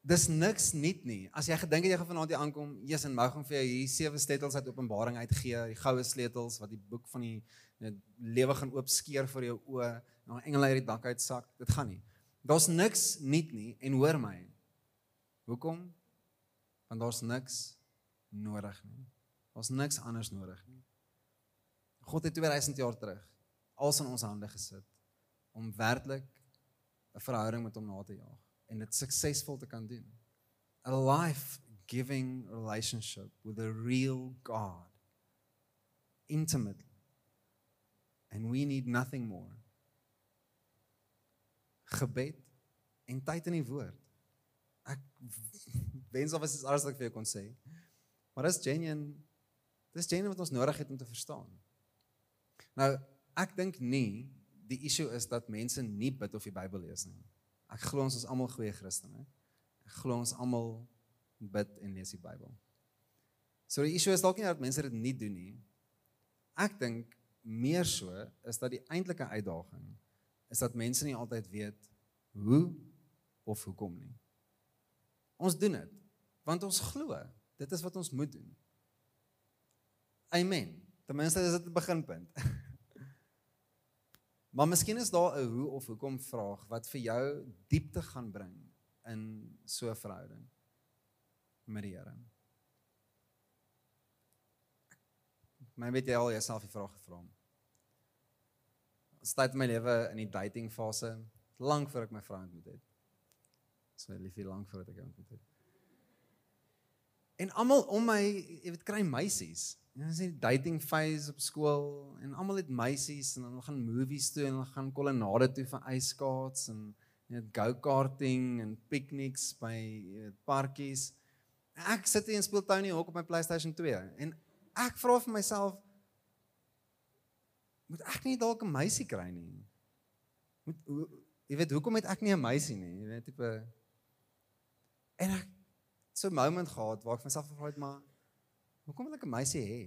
[0.00, 1.28] Dis niks nuut nie.
[1.36, 3.66] As jy gedink het jy gaan vanaand hier aankom, Jesus en Mough gaan vir jou
[3.68, 7.36] hier sewe sleutels uit Openbaring uitgee, die goue sleutels wat die boek van die,
[7.82, 7.92] die
[8.38, 9.90] lewe gaan oopskeer vir jou oë,
[10.26, 11.48] en 'n engel uit die dak uitsak.
[11.58, 12.02] Dit gaan nie.
[12.42, 14.48] Daar's niks nuut nie en hoor my.
[15.44, 15.92] Hoekom?
[16.88, 17.76] Want daar's niks
[18.30, 19.06] nodig nie.
[19.52, 20.82] Daar's niks anders nodig nie.
[22.00, 23.28] God het 2000 jaar terug
[23.74, 24.84] alles in ons hande gesit
[25.52, 26.24] om werklik
[27.14, 30.06] 'n verhouding met hom na te jaag en dit suksesvol te kan doen.
[30.86, 34.86] A life-giving relationship with a real God.
[36.26, 36.84] Intimate.
[38.30, 39.58] And we need nothing more.
[41.84, 42.38] Gebed
[43.10, 43.96] en tyd in die woord.
[44.86, 45.00] Ek
[46.14, 47.48] wens of is alles wat ek vir jou kon sê.
[48.34, 49.10] Maar dis genuine.
[49.90, 51.48] Dis genuine wat ons nodig het om te verstaan.
[52.78, 52.92] Nou,
[53.42, 54.30] ek dink nie
[54.70, 57.18] die issue is dat mense nie bid of die Bybel lees nie.
[57.70, 59.24] Ek glo ons is almal goeie Christene.
[59.86, 60.74] Ek glo ons almal
[61.40, 62.50] bid en lees die Bybel.
[63.70, 65.54] So die issue is dalk nie dat mense dit nie doen nie.
[66.58, 68.12] Ek dink meer so
[68.50, 69.86] is dat die eintlike uitdaging
[70.50, 71.90] is dat mense nie altyd weet
[72.34, 72.64] hoe
[73.48, 74.12] of hoekom nie.
[75.40, 75.96] Ons doen dit
[76.48, 77.14] want ons glo
[77.60, 78.48] dit is wat ons moet doen.
[80.34, 80.74] Amen.
[81.06, 82.28] Ten minste is dit 'n beginpunt.
[84.50, 88.56] maar miskien is daar 'n hoe of hoekom vraag wat vir jou diepte gaan bring
[89.04, 89.22] in
[89.64, 90.48] so 'n verhouding
[91.64, 92.14] met die Here.
[95.74, 97.22] Maar weet jy al jouself die vraag gevra?
[99.20, 101.14] Staat my lewe in die dating fase
[101.56, 102.84] lank voor ek my vrou ontmoet het.
[103.96, 105.49] So liefie lank voordat ek haar ontmoet het.
[107.40, 108.20] En almal om my,
[108.60, 109.70] jy weet, kry meisies.
[109.96, 111.86] Ja, dis die dating phase op skool
[112.22, 115.88] en almal het meisies en hulle gaan movies toe en hulle gaan kolonnade toe vir
[115.94, 116.84] ijskaats en
[117.30, 121.10] net go-karting en picnics by weet, parkies.
[121.90, 124.34] Ek sit hier en speel Tony Hawk op my PlayStation 2 en
[124.86, 125.78] ek vra vir myself
[127.90, 129.64] moet ek nie dalk 'n meisie kry nie?
[130.68, 130.78] Moet
[131.50, 132.94] jy weet hoekom het ek nie 'n meisie nie?
[133.02, 133.50] Jy weet tipe
[135.18, 135.48] en ek
[136.20, 138.00] so 'n moment gehad waar ek myself gevra het maar
[138.90, 139.82] Hoekom wil ek 'n meisie hê?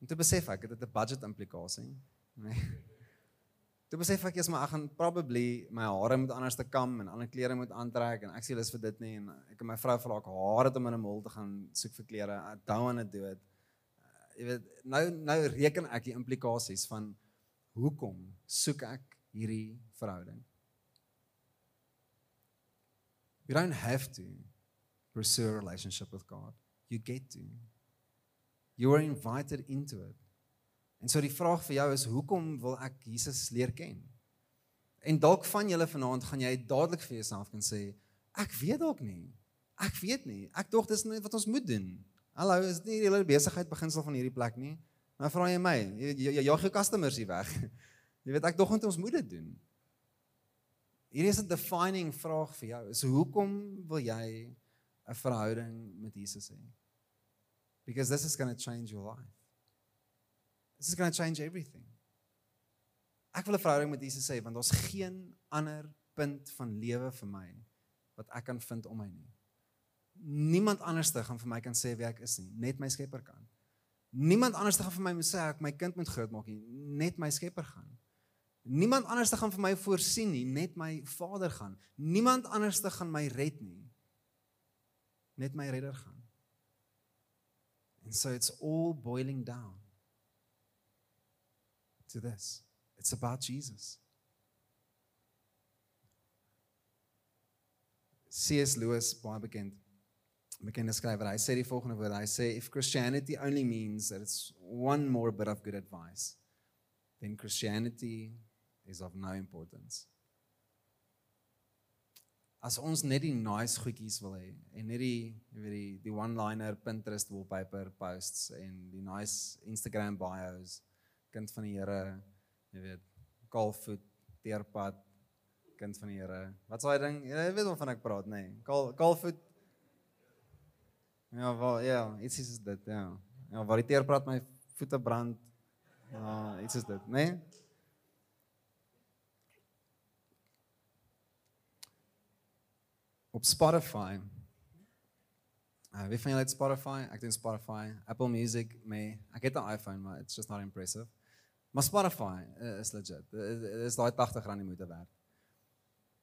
[0.00, 1.98] Om te besef ek het dit 'n budget implikasie.
[2.34, 2.54] Nee.
[3.90, 7.08] Toe besef ek eers maar ek gaan probably my hare moet anders te kam en
[7.08, 9.76] ander klere moet aantrek en ek sê lus vir dit nie en ek en my
[9.76, 12.36] vrou vra ek hare om in 'n mall te gaan soek vir klere.
[12.52, 13.40] I don't want to do it.
[13.98, 17.16] Uh, jy weet nou nou reken ek die implikasies van
[17.74, 20.38] hoekom soek ek hierdie verhouding?
[23.48, 24.22] You don't have to
[25.12, 26.54] pursue a relationship with God
[26.90, 27.40] you get to.
[28.76, 30.16] You are invited into it.
[31.00, 34.02] En so die vraag vir jou is hoekom wil ek Jesus leer ken?
[35.06, 37.94] En dalk van julle vanaand gaan jy dadelik vir jouself kan sê
[38.40, 39.30] ek weet dalk nie.
[39.80, 40.50] Ek weet nie.
[40.52, 41.86] Ek dink dis net wat ons moet doen.
[42.36, 44.74] Hallo, is dit nie julle besigheid beginsel van hierdie plek nie?
[45.20, 47.48] Nou vra jy my, jy jy jou customers hier weg.
[48.24, 49.46] Jy weet ek dink ons moet dit doen.
[51.08, 52.80] Hierdie is 'n defining vraag vir jou.
[52.92, 53.52] Is hoekom
[53.88, 54.52] wil jy
[55.10, 56.60] 'n verhouding met Jesus hê?
[57.90, 59.34] because this is going to change your life.
[60.78, 61.82] This is going to change everything.
[63.34, 67.28] Ek wil 'n verhouding met Jesus hê want daar's geen ander punt van lewe vir
[67.28, 67.48] my
[68.14, 69.30] wat ek kan vind om my nie.
[70.22, 73.48] Niemand anderste gaan vir my kan sê wie ek is nie, net my Skepper kan.
[74.10, 76.60] Niemand anderste gaan vir my moet sê ek my kind moet groot maak nie,
[77.02, 77.98] net my Skepper gaan.
[78.62, 81.78] Niemand anderste gaan vir my voorsien nie, net my Vader gaan.
[81.96, 83.89] Niemand anderste gaan my red nie,
[85.40, 86.18] net my Redder gaan.
[88.04, 89.74] And so it's all boiling down
[92.08, 92.62] to this
[92.98, 93.98] it's about Jesus.
[98.28, 98.76] C.S.
[98.76, 99.72] Lewis, baie bekend,
[100.62, 101.96] bekende skrywer, hy sê die volgende.
[102.12, 106.36] Hy sê if Christianity only means that it's one more bit of good advice,
[107.20, 108.36] then Christianity
[108.86, 110.06] is of no importance
[112.60, 116.76] as ons net die nice goedjies wil hê en net die weet die die one-liner
[116.84, 120.80] Pinterest wallpaper posts en die nice Instagram bios.
[121.32, 122.18] Kind van die Here
[122.74, 123.06] jy weet
[123.50, 124.02] kalfoot
[124.44, 124.98] teerpad
[125.80, 126.50] kind van die Here.
[126.68, 127.22] Wat s'daai ding?
[127.30, 128.42] Jy weet waarvan ek praat nê?
[128.42, 128.58] Nee.
[128.66, 129.40] kal kalfoot
[131.32, 133.06] ja wel ja iets is dit ja.
[133.50, 134.36] Ja waar die teerpad my
[134.76, 135.40] voete brand.
[136.12, 137.24] Ja iets is dit nê?
[137.30, 137.59] nee?
[143.30, 144.18] Op Spotify.
[145.94, 147.06] Uh, wie van julle het Spotify?
[147.10, 149.18] Ek doen Spotify, Apple Music, me.
[149.34, 151.06] Ek het 'n iPhone, maar it's just not impressive.
[151.70, 153.30] Maar Spotify uh, is legit.
[153.30, 155.08] Dit is daai 80 rand die moeite werd.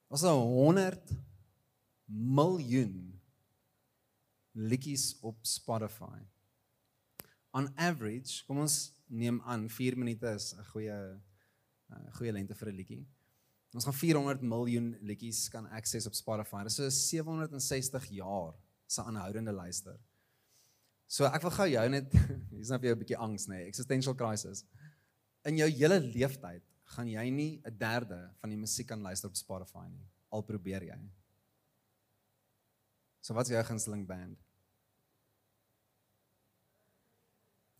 [0.07, 1.11] Ons het 100
[2.05, 3.21] miljoen
[4.51, 6.19] liedjies op Spotify.
[7.51, 10.99] On average, kom ons neem aan 4 minute is 'n goeie
[11.89, 13.05] uh, goeie lengte vir 'n liedjie.
[13.75, 16.63] Ons gaan 400 miljoen liedjies kan access op Spotify.
[16.63, 18.55] Dit is so 760 jaar
[18.87, 19.97] se aanhoudende luister.
[21.07, 22.15] So ek wil gou jou net
[22.55, 24.63] hier's nou vir jou 'n bietjie angs nê, nee, existential crisis.
[25.47, 26.63] In jou hele lewenstyd
[26.95, 30.07] gaan jy nie 'n derde van die musiek kan luister op Spotify nie.
[30.31, 30.99] Al probeer jy.
[33.21, 34.37] So wat is jou gunsteling band?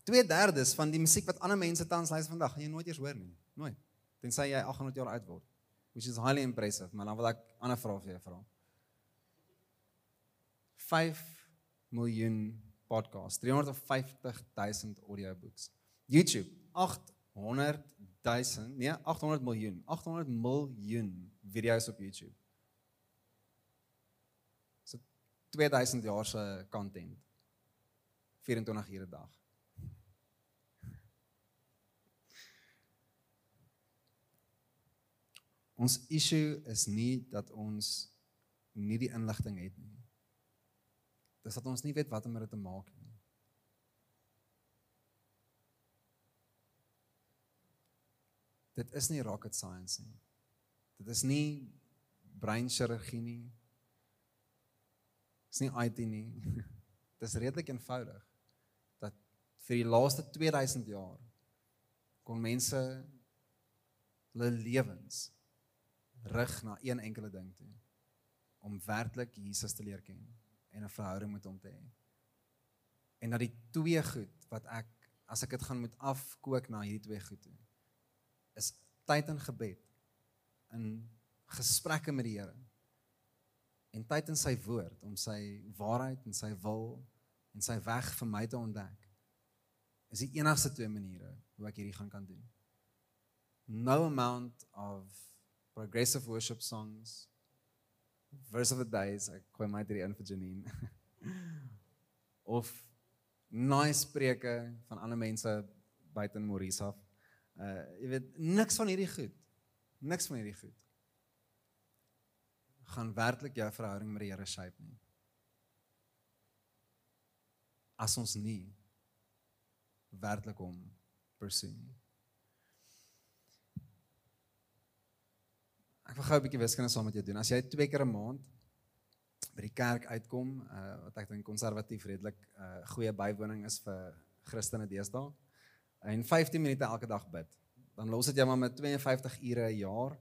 [0.04, 3.14] 2/3 van die musiek wat ander mense tans luister vandag, gaan jy nooit eers hoor
[3.14, 3.36] nie.
[3.54, 3.76] Nooit.
[4.20, 5.44] Tensy jy 800 jaar oud word
[5.98, 8.36] which is highly impressive, maar dan wil ek ander vrae vir jou vra.
[10.86, 11.22] 5
[11.98, 12.36] miljoen
[12.86, 15.72] podcasts, 350 000 audiobooks.
[16.06, 17.82] YouTube 800
[18.22, 21.10] 000, nee, 800 miljoen, 800 miljoen
[21.42, 22.30] video's op YouTube.
[24.86, 25.02] So
[25.58, 27.18] 2000 jaar se content.
[28.46, 29.37] 24 ure 'n dag.
[35.78, 38.08] Ons issue is nie dat ons
[38.74, 39.94] nie die inligting het nie.
[41.46, 43.12] Dis dat ons nie weet wat om dit te maak nie.
[48.78, 50.18] Dit is nie rocket science nie.
[50.98, 51.70] Dit is nie
[52.42, 53.44] breinchirurgie nie.
[55.46, 56.26] Dit is nie IT nie.
[57.18, 58.26] Dit is redelik eenvoudig
[59.02, 59.14] dat
[59.66, 61.16] vir die laaste 2000 jaar
[62.26, 62.78] kon mense
[64.34, 65.24] hulle lewens
[66.22, 67.70] rig na een enkele ding toe
[68.58, 70.22] om werklik Jesus te leer ken
[70.70, 71.82] en 'n verhouding met hom te hê.
[73.18, 74.86] En dat die twee goed wat ek
[75.28, 77.56] as ek dit gaan moet afkook na hierdie twee goed toe
[78.58, 78.72] is
[79.08, 79.84] tyd in gebed
[80.76, 80.86] in
[81.58, 82.56] gesprekke met die Here
[83.96, 85.38] en tyd in sy woord om sy
[85.78, 86.98] waarheid en sy wil
[87.56, 89.08] en sy weg vir my te ontdek
[90.14, 92.44] is die enigste twee maniere hoe ek hierdie gaan kan doen
[93.88, 95.24] no amount of
[95.78, 97.28] progressive worship songs.
[98.50, 100.72] Verse of the days ek gooi my hierdie in vir Janine.
[102.58, 102.72] Of
[103.48, 104.54] nice preke
[104.88, 105.52] van ander mense
[106.16, 106.48] buite in
[106.88, 106.98] af.
[107.54, 109.34] Uh jy weet niks van hierdie goed.
[110.02, 110.76] Niks van hierdie goed
[112.88, 114.96] gaan werklik jou verhouding met die Here shape nie.
[118.00, 118.62] As ons nie
[120.24, 120.78] werklik hom
[121.36, 121.92] pursue nie
[126.08, 127.36] Ek wil gou 'n bietjie wiskunde saam met jou doen.
[127.36, 128.40] As jy twee keer 'n maand
[129.54, 133.78] by die kerk uitkom, uh, wat ek dink konservatief redelik 'n uh, goeie bywoning is
[133.80, 135.32] vir Christene deesdae,
[136.00, 137.58] en 15 minute elke dag bid,
[137.94, 140.18] dan los dit jou maar met 52 ure 'n jaar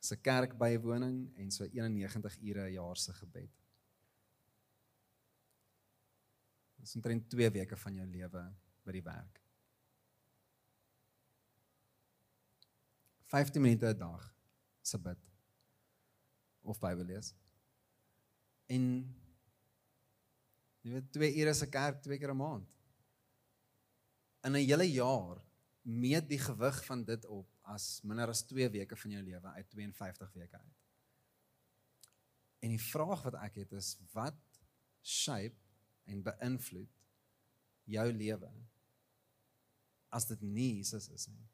[0.00, 3.50] se kerk bywoning en so 91 ure 'n jaar se gebed.
[6.76, 8.52] Dit is omtrent 2 weke van jou lewe
[8.84, 9.40] by die werk.
[13.24, 14.31] 15 minute 'n dag
[14.82, 15.18] se bid
[16.62, 17.32] of Bybel lees.
[18.70, 18.84] En
[20.82, 22.68] jy weet 2 ure se kerk twee keer 'n maand.
[24.42, 25.42] In 'n hele jaar
[25.82, 29.70] meet die gewig van dit op as minder as 2 weke van jou lewe uit
[29.70, 30.78] 52 weke uit.
[32.58, 34.38] En die vraag wat ek het is wat
[35.02, 35.58] shape
[36.04, 36.90] en beïnvloed
[37.84, 38.50] jou lewe
[40.08, 41.51] as dit nie Jesus is nie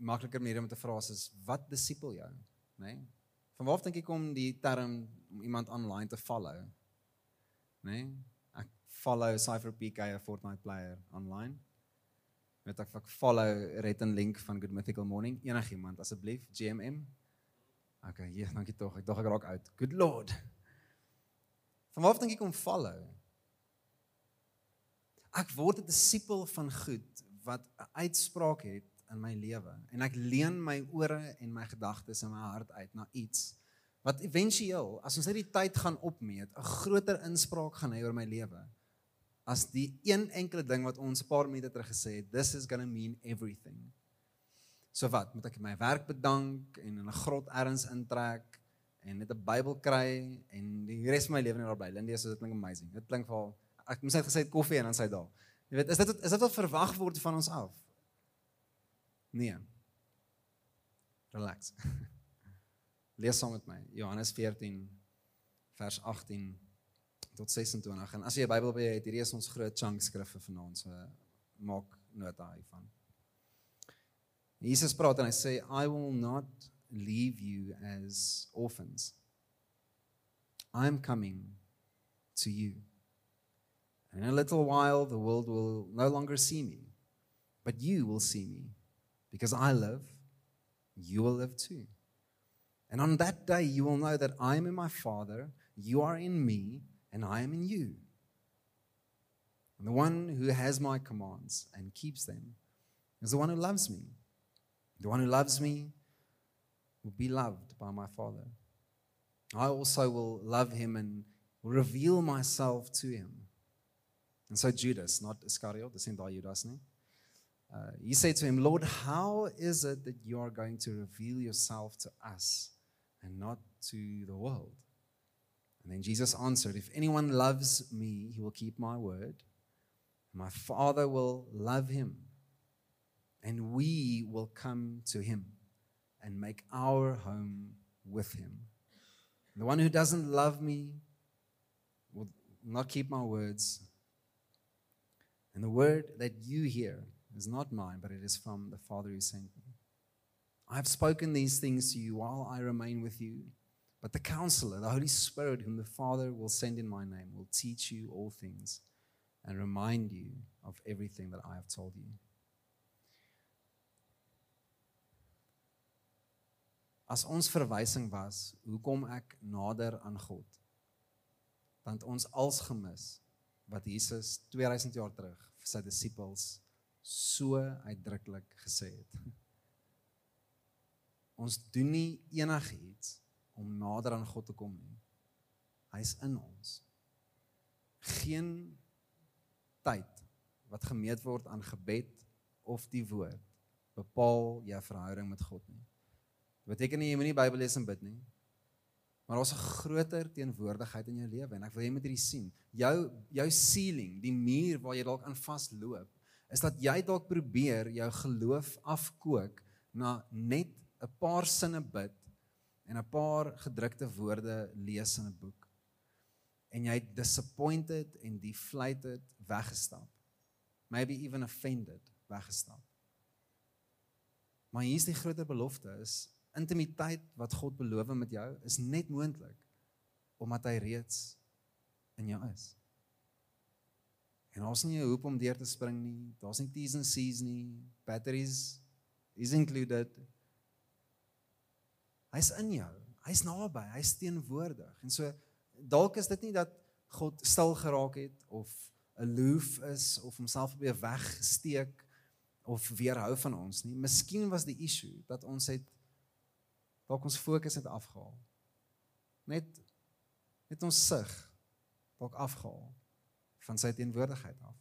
[0.00, 2.30] makliker manier om te vra is wat disipel jou,
[2.80, 2.94] nê?
[2.94, 3.00] Nee?
[3.60, 6.62] Van waar dink ek kom die term om iemand online te follow?
[7.84, 7.98] Nê?
[7.98, 8.06] Nee?
[8.62, 8.70] Ek
[9.02, 11.58] follow Cypher PK, 'n Fortnite player online.
[12.64, 15.40] Met ek ek follow Red and Link van Good Mythical Morning.
[15.44, 17.04] Enigiemand asseblief, GMM.
[18.08, 18.96] Okay, ja, dankie tog.
[18.96, 19.70] Ek dog ek raak uit.
[19.76, 20.32] Good Lord.
[21.92, 22.96] Van waar dink ek kom follow?
[25.36, 30.16] Ek word 'n disipel van goed wat 'n uitspraak het in my lewe en ek
[30.16, 33.54] leen my ore en my gedagtes en my hart uit na iets
[34.02, 38.16] wat éventueel as ons net die tyd gaan opmeet 'n groter inspraak gaan hê oor
[38.16, 38.62] my lewe
[39.50, 42.66] as die een enkele ding wat ons 'n paar minute terug gesê het this is
[42.66, 43.78] going to mean everything.
[44.92, 45.34] So wat?
[45.34, 48.60] Moet ek my werk bedank en in 'n grot ergens intrek
[49.00, 51.90] en net 'n Bybel kry en die res van my lewe net daar bly.
[51.90, 52.92] Lindy so dit klink amazing.
[52.92, 53.54] Dit klink vir
[53.86, 55.28] ek moes net gesê koffie en dan sy daar.
[55.68, 57.72] Jy weet is dit is dit wat verwag word van ons af
[59.30, 59.56] Nee.
[61.30, 61.72] Relax.
[63.20, 64.90] Lees saam met my Johannes 14
[65.78, 66.58] vers 18
[67.34, 70.02] tot 26 en as jy 'n Bybel by jou het, hierdie is ons groot chunk
[70.02, 70.90] skrifte vanaand, so
[71.58, 72.88] maak nota hiervan.
[74.60, 76.48] Jesus praat en hy sê I will not
[76.90, 79.14] leave you as orphans.
[80.74, 81.56] I am coming
[82.42, 82.74] to you.
[84.12, 86.92] In a little while the world will no longer see me,
[87.64, 88.74] but you will see me.
[89.30, 90.02] Because I live,
[90.96, 91.86] you will live too.
[92.90, 96.16] And on that day, you will know that I am in my Father, you are
[96.16, 96.80] in me,
[97.12, 97.94] and I am in you.
[99.78, 102.54] And the one who has my commands and keeps them
[103.22, 104.02] is the one who loves me.
[105.00, 105.92] The one who loves me
[107.02, 108.44] will be loved by my Father.
[109.54, 111.24] I also will love him and
[111.62, 113.30] reveal myself to him.
[114.48, 116.78] And so Judas, not Iscariot, the same Judas, nie?
[117.74, 121.38] Uh, he said to him, Lord, how is it that you are going to reveal
[121.38, 122.70] yourself to us
[123.22, 123.58] and not
[123.90, 124.72] to the world?
[125.84, 129.36] And then Jesus answered, If anyone loves me, he will keep my word.
[130.34, 132.16] My Father will love him,
[133.42, 135.46] and we will come to him
[136.22, 137.70] and make our home
[138.08, 138.60] with him.
[139.56, 140.90] The one who doesn't love me
[142.12, 142.28] will
[142.64, 143.80] not keep my words.
[145.54, 147.04] And the word that you hear
[147.36, 149.74] is not mine, but it is from the Father who sent me.
[150.68, 153.42] I have spoken these things to you while I remain with you.
[154.00, 157.48] But the counselor, the Holy Spirit, whom the Father will send in my name, will
[157.52, 158.80] teach you all things
[159.44, 160.28] and remind you
[160.64, 162.08] of everything that I have told you.
[167.10, 170.46] As ons verwysing was, hoekom ek nader aan God,
[171.82, 173.06] dan ons als gemis
[173.66, 176.44] wat Jesus 2000 jaar terug vir sy disippels
[177.00, 179.20] so uitdruklik gesê het.
[181.40, 183.18] Ons doen nie enigiets
[183.56, 184.96] om nader aan God te kom nie.
[185.94, 186.80] Hy's in ons.
[188.20, 188.50] Geen
[189.84, 190.24] tyd
[190.70, 192.12] wat gemeet word aan gebed
[192.68, 193.46] of die woord
[193.98, 195.82] bepaal jou verhouding met God nie.
[196.62, 198.20] Dit beteken nie jy moenie Bybel lees en bid nie.
[199.26, 202.52] Maar daar's 'n groter teenwoordigheid in jou lewe en ek wil jy moet hierdie sien.
[202.70, 206.08] Jou jou ceiling, die muur waar jy dalk aan vasloop,
[206.50, 209.62] is dat jy dalk probeer jou geloof afkook
[209.94, 210.70] na net
[211.00, 212.14] 'n paar sinne bid
[212.86, 215.68] en 'n paar gedrukte woorde lees in 'n boek.
[216.70, 220.08] En jy disappointed en deflated weggestap.
[220.88, 222.82] Maybe even offended weggestap.
[224.70, 229.08] Maar hier is die groter belofte is intimiteit wat God beloof met jou is net
[229.08, 229.58] moontlik
[230.36, 231.36] omdat hy reeds
[232.16, 232.79] in jou is.
[234.60, 236.36] En ons nie 'n hoop om deur te spring nie.
[236.38, 237.80] Daar's nie T's and C's nie.
[238.04, 238.78] Batteries
[239.34, 240.10] is included.
[242.30, 242.96] Hy's in jou.
[243.24, 243.80] Hy's naby.
[243.94, 244.98] Hy's teenwoordig.
[245.02, 245.32] En so
[245.72, 246.68] dalk is dit nie dat
[247.06, 248.68] God stil geraak het of
[249.14, 252.04] aloof is of homself op 'n weg gesteek
[252.62, 253.96] of weerhou van ons nie.
[253.96, 255.88] Miskien was die issue dat ons het
[257.06, 258.38] dalk ons fokus het afgehaal.
[259.44, 259.64] Net
[260.68, 261.50] net ons sig
[262.18, 262.99] dalk afgehaal
[263.66, 264.76] van sy teenwoordigheid af.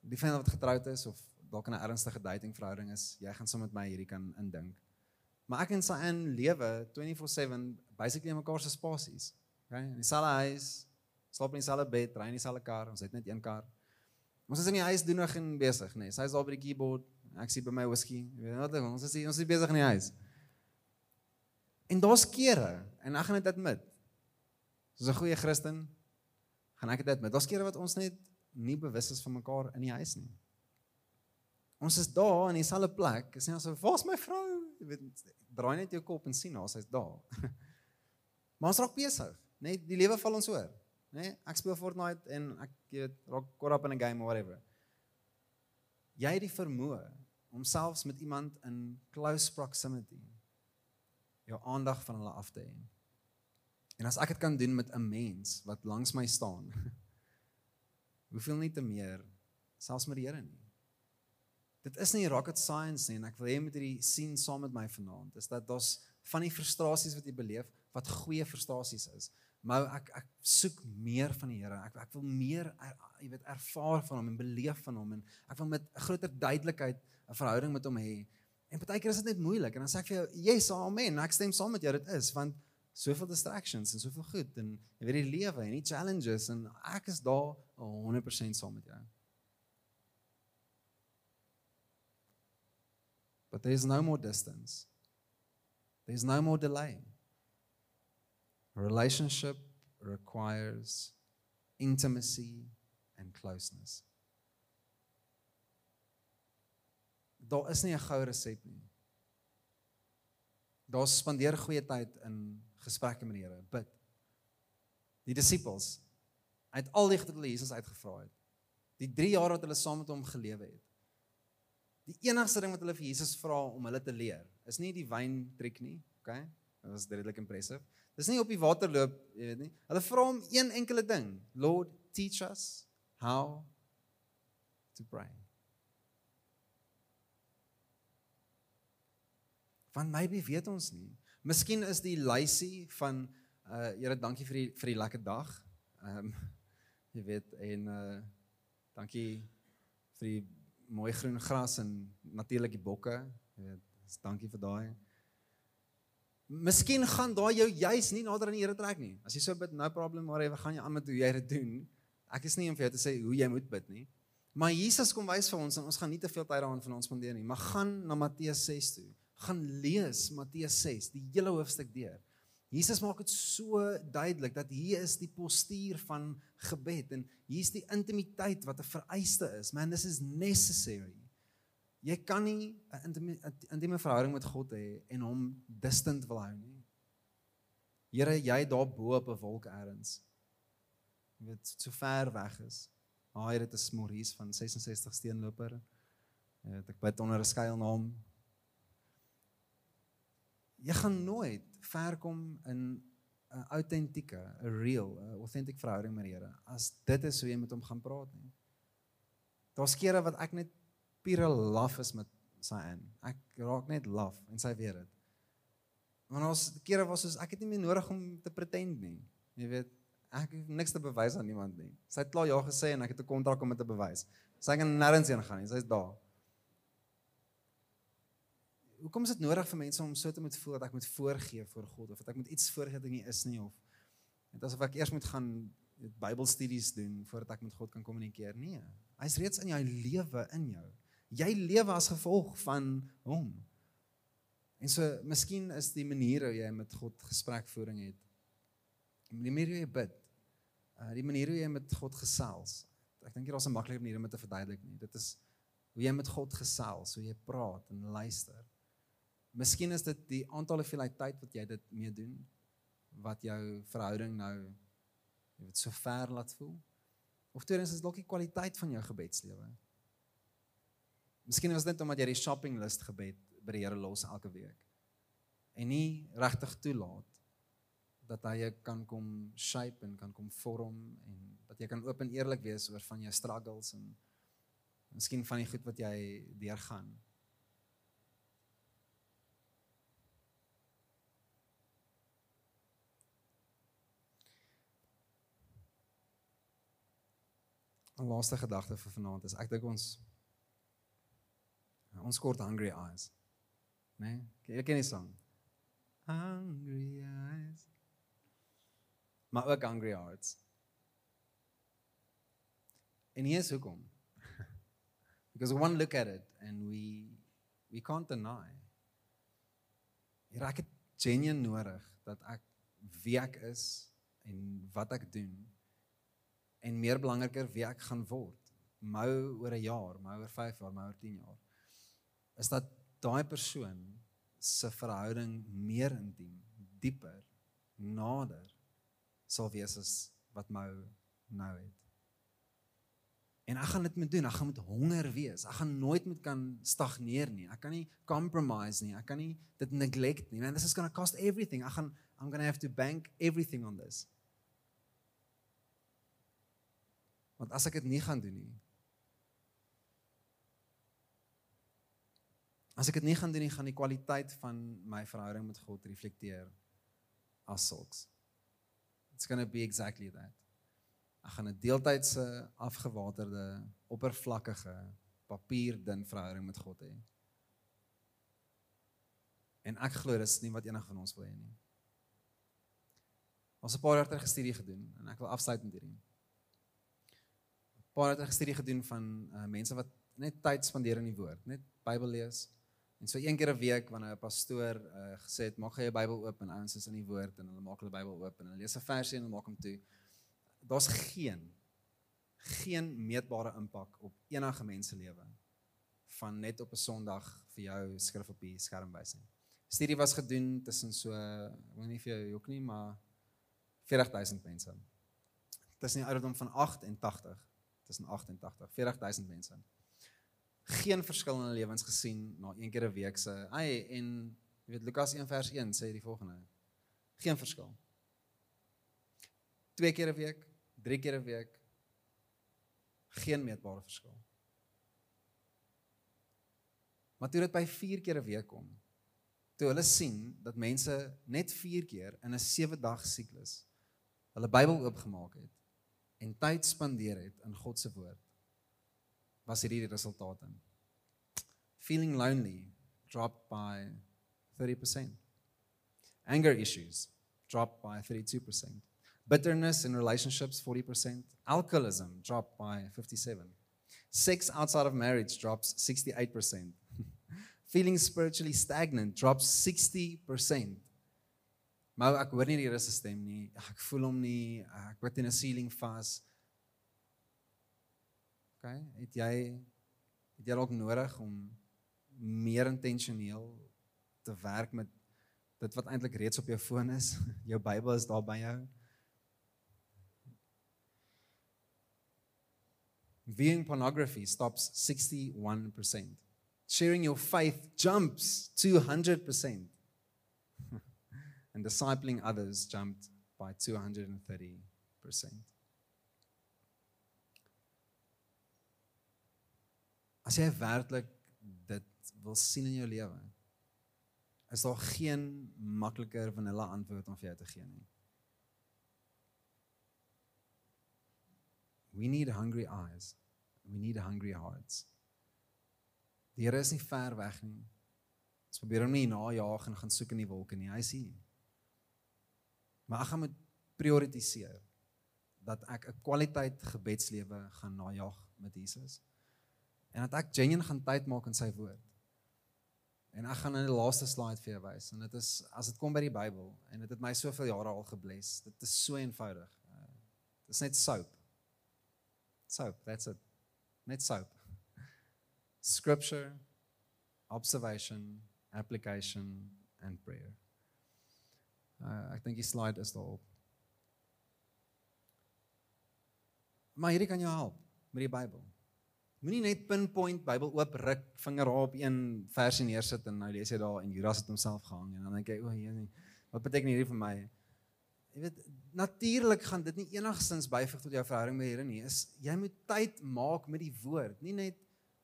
[0.00, 1.18] Die feit dat getroud is of
[1.50, 4.76] dalk in 'n ernstige dating verhouding is, jy gaan saam met my hierdie kan indink.
[5.46, 9.34] Maar ek en sy in lewe 24/7 basically in mekaar se spasies.
[9.66, 9.82] Okay?
[9.82, 10.86] In dieselfde huis,
[11.30, 13.64] slaap in dieselfde bed, ry in dieselfde kar, ons het net een kar.
[14.46, 15.98] Ons is in die huis doen nog en besig, nê.
[15.98, 16.10] Nee.
[16.10, 17.04] Sy is al by die keyboard,
[17.38, 18.24] ek sit by my whisky.
[18.38, 20.10] Jy weet wat, ons is ons is besig in die huis.
[21.90, 23.80] En daar's kere en ek gaan dit admit.
[24.94, 25.88] Soos 'n goeie Christen
[26.80, 27.32] gaan ek dit admit.
[27.32, 28.16] Daar's kere wat ons net
[28.56, 30.30] nie bewus is van mekaar in die huis nie.
[31.80, 33.36] Ons is daar in dieselfde plek.
[33.36, 34.46] Is nie asof, "Waar's my vrou?"
[34.80, 35.24] Jy weet,
[35.54, 37.20] draai net jou kop en sien haar, sy's daar.
[38.58, 39.36] maar ons raak besig?
[39.58, 40.68] Nee, die lewe val ons oor,
[41.12, 41.22] né?
[41.22, 44.62] Nee, ek speel Fortnite en ek weet raak caught up in 'n game or whatever.
[46.16, 47.02] Jy het die vermoë
[47.50, 50.20] om selfs met iemand in close proximity
[51.50, 52.72] jou aandag van hulle af te hê.
[54.00, 56.72] En as ek dit kan doen met 'n mens wat langs my staan,
[58.32, 59.20] hoeveel nie te meer
[59.76, 60.60] selfs met die Here nie.
[61.84, 64.64] Dit is nie rocket science nie en ek wil hê jy moet hierdie sien saam
[64.66, 65.36] met my vanaand.
[65.36, 66.00] Is dat daar's
[66.32, 69.30] van die frustrasies wat jy beleef wat goeie frustrasies is.
[69.66, 71.80] Maar ek ek soek meer van die Here.
[71.84, 75.24] Ek ek wil meer er, jy weet ervaar van hom en beleef van hom en
[75.48, 78.26] ek wil met groter duidelikheid 'n verhouding met hom hê.
[78.70, 81.32] En partykeer is dit net moeilik en dan sê ek vir jou, "Yes, amen." Ek
[81.32, 82.54] stem saam met jou, dit is want
[82.92, 87.08] soveel distractions en soveel goed en jy weet die lewe en die challenges en ek
[87.12, 89.00] is daar 100% saam met jou.
[93.50, 94.86] But there's no more distance.
[96.06, 96.98] There's no more delay.
[98.74, 99.56] Relationship
[100.00, 101.12] requires
[101.78, 102.66] intimacy
[103.18, 104.02] and closeness.
[107.48, 108.82] Daar is nie 'n goue resep nie.
[110.86, 113.88] Daar spandeer goeie tyd in gesprekke met die Here, bid.
[115.28, 115.98] Die disippels
[116.70, 118.32] uit al die goed wat Jesus uitgevra het.
[119.00, 120.82] Die 3 jaar wat hulle saam met hom gelewe het.
[122.10, 125.06] Die enigste ding wat hulle vir Jesus vra om hulle te leer, is nie die
[125.08, 126.42] wyn triek nie, okay?
[126.80, 127.80] Dit was redelik impressive.
[128.18, 129.70] Dis nie op die water loop, jy weet nie.
[129.88, 131.28] Hulle vra hom een enkele ding.
[131.54, 132.86] Lord, teach us
[133.22, 133.60] how
[134.98, 135.28] to pray.
[139.94, 141.10] Van maybe weet ons nie.
[141.40, 143.24] Miskien is die lysie van
[143.70, 145.52] uh Here, dankie vir die vir die lekker dag.
[146.04, 146.32] Ehm um,
[147.16, 148.16] jy weet en uh
[148.98, 149.40] dankie
[150.18, 150.40] vir die
[150.92, 151.94] mooi groen gras en
[152.36, 153.14] natuurlik die bokke.
[153.56, 153.86] Jy weet,
[154.20, 154.90] dankie vir daai.
[156.50, 159.14] Miskien gaan daai jou juis nie nader aan die Here trek nie.
[159.24, 161.48] As jy so bid, no problem, maar jy gaan jy aan met hoe jy dit
[161.54, 161.72] doen.
[162.36, 164.04] Ek is nie om vir jou te sê hoe jy moet bid nie.
[164.52, 166.98] Maar Jesus kom wys vir ons en ons gaan nie te veel tyd daaraan van
[166.98, 169.08] ons spandeer nie, maar gaan na Matteus 6 toe.
[169.40, 172.18] Gaan lees Matteus 6, die hele hoofstuk deur.
[172.70, 173.80] Jesus maak dit so
[174.14, 176.30] duidelik dat hier is die postuur van
[176.68, 179.72] gebed en hier is die intimiteit wat 'n vereiste is.
[179.72, 181.16] Man, this is necessary.
[182.00, 183.38] Jy kan nie 'n intieme
[183.70, 186.84] intieme verhouding met God hê en hom distant wil hou nie.
[188.12, 190.22] Here, jy daar bo op 'n wolk elders.
[191.38, 192.88] Jy weet, so ver weg is.
[193.32, 195.80] Haai, dit is Maurice van 66 steenloper.
[196.88, 198.14] Ek bid onder 'n skuilnaam.
[200.86, 203.02] Jy gaan nooit ver kom in
[203.50, 207.56] 'n autentieke, 'n real, 'n authentic verhouding met die Here as dit is hoe jy
[207.56, 208.52] met hom gaan praat nie.
[209.74, 210.70] Daar's kere wat ek net
[211.22, 212.26] pure laf is met
[212.60, 213.00] sy in.
[213.22, 215.08] Ek raak net laf en sy weet dit.
[216.30, 219.18] Want ons kere was soos ek het nie meer nodig om te pretend nie.
[219.58, 219.90] Jy weet,
[220.30, 221.90] ek het niks te bewys aan niemand nie.
[222.08, 224.26] Sy het klaar ja gesê en ek het 'n kontrak om dit te bewys.
[224.60, 225.66] Sy gaan nêrens heen gaan nie.
[225.66, 226.14] Sy's daar.
[229.00, 231.64] Hoekom is dit nodig vir mense om so te moet voel dat ek moet voorgee
[231.72, 233.72] voor God of dat ek moet iets voorgee wat nie is nie of
[234.52, 235.48] net asof ek eers moet gaan
[236.00, 238.56] Bybelstudies doen voordat ek met God kan kommunikeer?
[238.56, 238.80] Nee.
[239.20, 240.86] Hy's reeds in jou lewe in jou.
[241.42, 242.88] Jy lewe as gevolg van
[243.28, 243.50] hom.
[244.80, 248.16] En so, miskien is die manier hoe jy met God gesprekvoering het.
[249.28, 250.16] Die manier hoe jy bid.
[251.00, 252.80] Uh die manier hoe jy met God gesels.
[253.20, 254.96] Ek dink hier daar's 'n maklike manier om dit te verduidelik nie.
[254.96, 255.36] Dit is
[255.92, 258.64] hoe jy met God gesels, hoe jy praat en luister.
[259.56, 262.34] Miskien is dit die aantal hoeveelheid tyd wat jy dit mee doen
[263.24, 264.54] wat jou verhouding nou
[265.58, 266.76] jy weet so ver laat voel.
[267.52, 269.66] Of tweedens is dalk die kwaliteit van jou gebedslewe.
[271.50, 274.52] Miskien was dit net omdat jy die shopping list gebed by die Here los elke
[274.54, 274.78] week
[275.80, 277.26] en nie regtig toelaat
[278.30, 279.26] dat hy kan kom
[279.58, 281.38] shape en kan kom vorm en
[281.70, 284.04] dat jy kan oop en eerlik wees oor van jou struggles en
[285.14, 286.14] miskien van die goed wat jy
[286.60, 287.08] deurgaan.
[298.20, 300.06] 'n laaste gedagte vir vanaand is ek dink ons
[302.20, 303.30] ons kort hungry eyes.
[304.20, 304.32] Né?
[304.66, 304.76] Nee?
[304.76, 305.28] Jy ken die sang.
[306.28, 307.86] Hungry eyes.
[309.50, 310.58] Maar ook hungry hearts.
[313.32, 314.10] En hier is hoekom.
[315.52, 317.30] Because one look at it and we
[317.88, 318.68] we can't deny.
[320.50, 322.62] Hier ek het genuen nodig dat ek
[323.24, 324.12] wie ek is
[324.46, 325.54] en wat ek doen
[326.80, 328.56] en meer belangriker wie ek gaan word
[329.00, 331.58] mou oor 'n jaar, mou oor 5 jaar, mou oor 10 jaar.
[332.56, 332.84] Is dat
[333.20, 334.20] daai persoon
[334.58, 336.60] se verhouding meer intiem,
[337.00, 337.44] dieper,
[337.96, 338.68] nader
[339.46, 340.88] sal wees as wat mou
[341.48, 341.96] nou het.
[343.70, 344.46] En ek gaan dit moet doen.
[344.48, 345.64] Ek gaan met honger wees.
[345.64, 347.68] Ek gaan nooit met kan stagneer nie.
[347.70, 349.14] Ek kan nie compromise nie.
[349.14, 350.58] Ek kan nie dit neglect nie.
[350.60, 351.84] Man, this is going to cost everything.
[351.86, 352.10] Ek gaan
[352.40, 354.26] I'm going to have to bank everything on this.
[357.60, 358.70] Want as ek dit nie gaan doen nie.
[362.96, 366.06] As ek dit nie gaan doen nie, gaan die kwaliteit van my verhouding met God
[366.08, 366.70] reflekteer
[367.68, 368.24] as sulks.
[369.36, 370.56] It's going to be exactly that.
[371.44, 372.46] Ek gaan 'n deeltydse
[372.76, 374.96] afgewaterde, oppervlakkige,
[375.48, 377.12] papierdun verhouding met God hê.
[379.84, 381.76] En ek glo dis nie wat enige van ons wil hê nie.
[383.80, 386.16] Ons het 'n paar jaar terug 'n studie gedoen en ek wil afsluit met hierdie
[388.12, 391.66] paar het 'n studie gedoen van uh, mense wat net tyd spandeer in die woord,
[391.66, 392.68] net Bybel lees.
[393.20, 396.12] En so een keer 'n week wanneer 'n pastoor uh, gesê het, "Maak gou jou
[396.12, 398.66] Bybel oop en ouens is in die woord en hulle maak hulle Bybel oop en
[398.66, 400.00] hulle lees 'n versie en hulle maak hom toe."
[400.80, 401.74] Daar's geen
[402.62, 405.46] geen meetbare impak op enige mens se lewe
[406.26, 409.48] van net op 'n Sondag vir jou skrif op die skerm wys nie.
[409.88, 413.18] Studie was gedoen tussen so, ek weet nie vir jou ook nie, maar
[414.02, 414.94] 40000 mense.
[415.98, 417.69] Tussen die ouderdom van 8 en 80
[418.10, 419.78] tussen 88 40000 mense.
[421.00, 423.54] Geen verskil in hulle lewens gesien na een keer 'n week se.
[423.70, 424.26] Ai en
[424.84, 426.58] jy weet Lukas 1 vers 1 sê die volgende.
[427.38, 427.90] Geen verskil.
[429.94, 431.78] Twee keer 'n week, drie keer 'n week.
[433.28, 434.36] Geen meetbare verskil.
[437.38, 439.00] Maar toe dit by 4 keer 'n week kom,
[439.76, 443.86] toe hulle sien dat mense net 4 keer in 'n 7 dag siklus
[444.52, 445.79] hulle Bybel oopgemaak het
[446.40, 448.40] en tyd spandeer het in God se woord
[449.70, 450.66] was hierdie die resultate.
[452.02, 452.82] Feeling lonely
[453.30, 454.08] dropped by
[454.80, 455.30] 30%.
[456.46, 457.28] Anger issues
[457.68, 458.98] dropped by 32%.
[459.46, 461.44] Bitterness in relationships 40%.
[461.68, 463.62] Alcoholism dropped by 57.
[464.30, 466.90] Sex outside of marriage drops 68%.
[467.86, 470.96] Feeling spiritually stagnant drops 60%.
[472.14, 473.70] Maar ek hoor nie die Here se stem nie.
[473.76, 474.80] Ek voel hom nie.
[475.10, 476.40] Ek word in 'n ceiling vas.
[478.80, 478.88] OK,
[479.20, 479.52] het jy
[480.56, 481.52] het jy dalk nodig om
[482.40, 483.66] meer intentioneel
[484.42, 485.08] te werk met
[485.80, 487.36] dit wat eintlik reeds op jou foon is.
[487.70, 488.76] Jou Bybel is daar by jou.
[493.50, 496.36] Viewing pornography stops 61%.
[496.86, 499.88] Sharing your faith jumps 200%.
[501.74, 504.80] And discipling others jumped by 230%.
[510.48, 511.28] As jy werklik
[511.86, 513.40] dit wil sien in jou lewe,
[514.70, 515.44] is daar geen
[515.76, 518.06] makliker vanille antwoord om vir jou te gee nie.
[522.10, 523.34] We need hungry eyes.
[523.86, 525.04] We need hungry hearts.
[526.54, 527.84] Die Here is nie ver weg nie.
[528.70, 530.90] Ons probeer hom nie najaag en gaan soek in die wolke nie.
[530.90, 531.38] Hy is hier.
[533.10, 533.54] Maar ek gaan met
[533.98, 534.76] prioritiseer
[535.66, 539.20] dat ek 'n kwaliteit gebedslewe gaan najaag met Jesus.
[540.10, 542.06] En dat ek genuen gaan tyd maak in sy woord.
[543.30, 545.98] En ek gaan in die laaste slide vir jou wys en dit is as dit
[545.98, 548.60] kom by die Bybel en dit het my soveel jare al gebless.
[548.60, 549.70] Dit is so eenvoudig.
[549.90, 550.06] Uh,
[550.66, 551.36] dit is net soap.
[552.66, 553.38] Soap, that's it.
[554.04, 554.48] Net soap.
[555.80, 556.58] Scripture,
[557.48, 560.54] observation, application and prayer.
[562.00, 563.42] Uh, ek dink die slide is daarop.
[567.00, 567.76] Maar hierdie kan jou help
[568.10, 568.62] met die Bybel.
[569.40, 572.16] Moenie net pinpoint Bybel oop ruk vinger op een
[572.52, 575.48] versie neersit en nou lees jy daar en Judas het homself gehang en dan dink
[575.48, 575.96] jy o, hier
[576.50, 577.34] wat beteken hierdie vir my?
[578.34, 578.60] Jy weet
[579.00, 582.02] natuurlik gaan dit nie enigstens byvoeg tot jou verhouding met Here nie.
[582.06, 584.78] Is jy moet tyd maak met die woord, nie net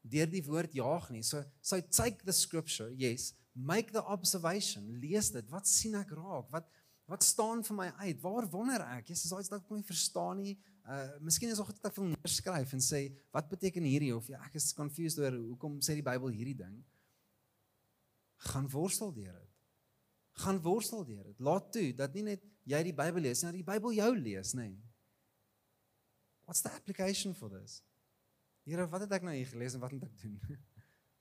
[0.07, 1.23] deur die woord jaag nie.
[1.27, 5.47] So so take the scripture, yes, make the observation, lees dit.
[5.51, 6.51] Wat sien ek raak?
[6.53, 6.69] Wat
[7.07, 8.19] wat staan vir my uit?
[8.19, 9.13] Waar wonder ek?
[9.13, 10.57] Jesus, daai is dalk nie verstaan nie.
[10.83, 13.05] Uh miskien is ook dit ek wil neerskryf en sê
[13.35, 16.81] wat beteken hierdie of ja, ek is confused oor hoekom sê die Bybel hierdie ding.
[18.51, 19.55] Gaan worstel deur dit.
[20.43, 21.39] Gaan worstel deur dit.
[21.47, 24.53] Laat toe dat nie net jy die Bybel lees nie, maar die Bybel jou lees,
[24.59, 24.69] nê.
[24.75, 24.83] Nee.
[26.47, 27.81] What's the application for this?
[28.67, 30.41] Here, wat het ek nou hier gelees en wat moet ek doen?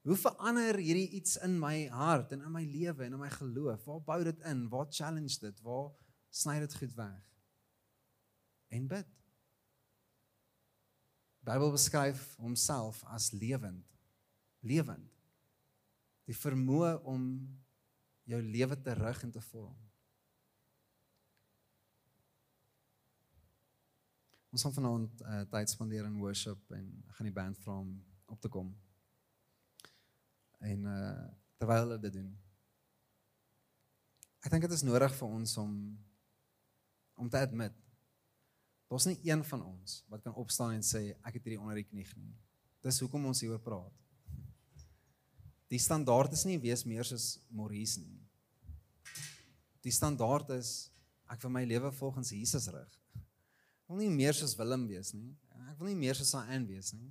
[0.05, 3.87] Hoe verander hierdie iets in my hart en in my lewe en in my geloof?
[3.89, 4.67] Waar bou dit in?
[4.69, 5.61] Waar challenge dit?
[5.65, 5.89] Waar
[6.29, 7.23] sny dit goed weg?
[8.69, 9.09] En bid.
[11.45, 13.85] Bybel beskryf homself as lewend.
[14.61, 15.09] Lewend.
[16.29, 17.25] Die vermoë om
[18.29, 19.77] jou lewe te rig en te vorm.
[24.53, 27.95] Ons gaan vanaand uh, tyd spandeer in worship en ek gaan die band vra om
[28.29, 28.75] op te kom.
[30.65, 31.15] En uh
[31.55, 32.31] terwyl hulle dit doen.
[34.43, 35.73] Ek dink dit is nodig vir ons om
[37.15, 37.75] om te admit
[38.87, 41.87] Daar's nie een van ons wat kan opstaan en sê ek het hierdie onder die
[41.87, 42.35] knie nie.
[42.85, 43.93] Dis hoekom ons hieroor praat.
[45.73, 48.21] Die standaard is nie wees meer soos Maurice nie.
[49.81, 50.91] Die standaard is
[51.29, 52.93] ek vir my lewe volgens Jesus rig.
[53.15, 55.33] Ek wil nie meer soos Willem wees nie.
[55.65, 57.09] Ek wil nie meer soos Anne wees nie.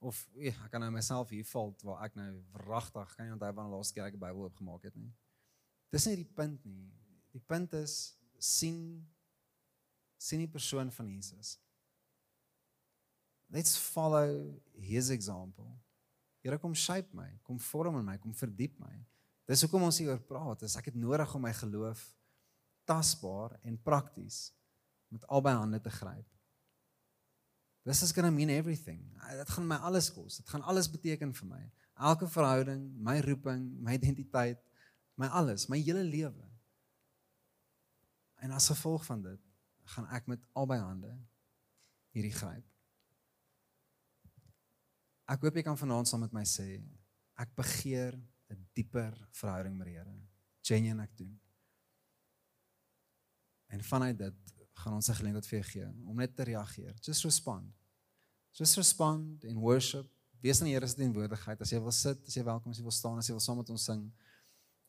[0.00, 3.76] Of ja, ek kan nou myself hier valt waar ek nou wragtig kan onthou wanneer
[3.76, 5.10] laas keer ek die Bybel oopgemaak het nie.
[5.94, 6.88] Dis nie die punt nie.
[7.34, 9.04] Die punt is sien
[10.24, 11.58] sien die persoon van Jesus.
[13.52, 15.68] Let's follow his example.
[16.42, 18.92] Here kom shape my, kom vorm in my, kom verdiep my.
[19.48, 20.64] Dis hoekom ons hier oor praat.
[20.64, 22.02] Is ek het nodig om my geloof
[22.88, 24.50] tasbaar en prakties
[25.12, 26.26] met albei hande te gryp.
[27.84, 29.04] This is going to mean everything.
[29.36, 30.38] Dit gaan my alles kos.
[30.40, 31.62] Dit gaan alles beteken vir my.
[32.00, 34.60] Elke verhouding, my roeping, my identiteit,
[35.20, 36.48] my alles, my hele lewe.
[38.40, 39.40] En as gevolg van dit
[39.94, 41.12] gaan ek met albei hande
[42.16, 42.64] hierdie gryp.
[45.28, 46.80] Ek hoop jy kan vanaand saam met my sê
[47.40, 48.16] ek begeer
[48.52, 50.16] 'n dieper verhouding met die Here.
[50.62, 51.40] Genuine ek doen.
[53.66, 56.94] En vanuit dit gaan ons 'n geleentheid vir jou gee om net te reageer.
[57.00, 57.72] Just respond.
[58.52, 60.06] Just respond in worship.
[60.40, 61.60] Wees in die Here se teenwoordigheid.
[61.60, 63.56] As jy wil sit, as jy welkom, as jy wil staan, as jy wil saam
[63.56, 64.12] met ons sing,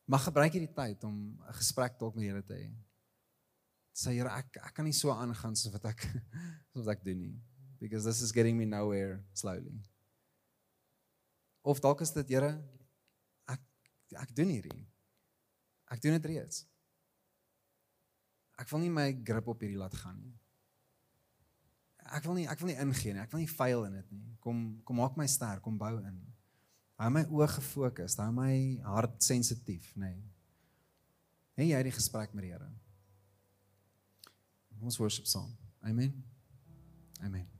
[0.04, 2.74] mag gebruik hierdie tyd om 'n gesprek dalk met die Here te hê
[3.96, 6.04] sê Here ek ek kan nie so aangaan soos wat ek
[6.70, 7.36] soos wat ek doen nie
[7.80, 9.74] because this is getting me nowhere slowly.
[11.64, 12.52] Of dalk is dit Here
[13.48, 13.62] ek
[14.22, 14.84] ek doen hierdie.
[15.92, 16.64] Ek doen dit reeds.
[18.56, 20.34] Ek wil nie my grip op hierdie laat gaan nie.
[22.16, 23.22] Ek wil nie ek wil nie ingee nie.
[23.22, 24.36] Ek wil nie faal in dit nie.
[24.44, 26.20] Kom kom maak my sterk, kom bou in.
[26.96, 28.54] Hou my oë gefokus, hou my
[28.86, 30.14] hart sensitief, nê.
[30.14, 30.32] Nee.
[31.56, 32.68] Hê jy die gesprek met die Here?
[34.80, 35.52] Ons worship song.
[35.80, 36.12] Amen.
[37.24, 37.55] Amen.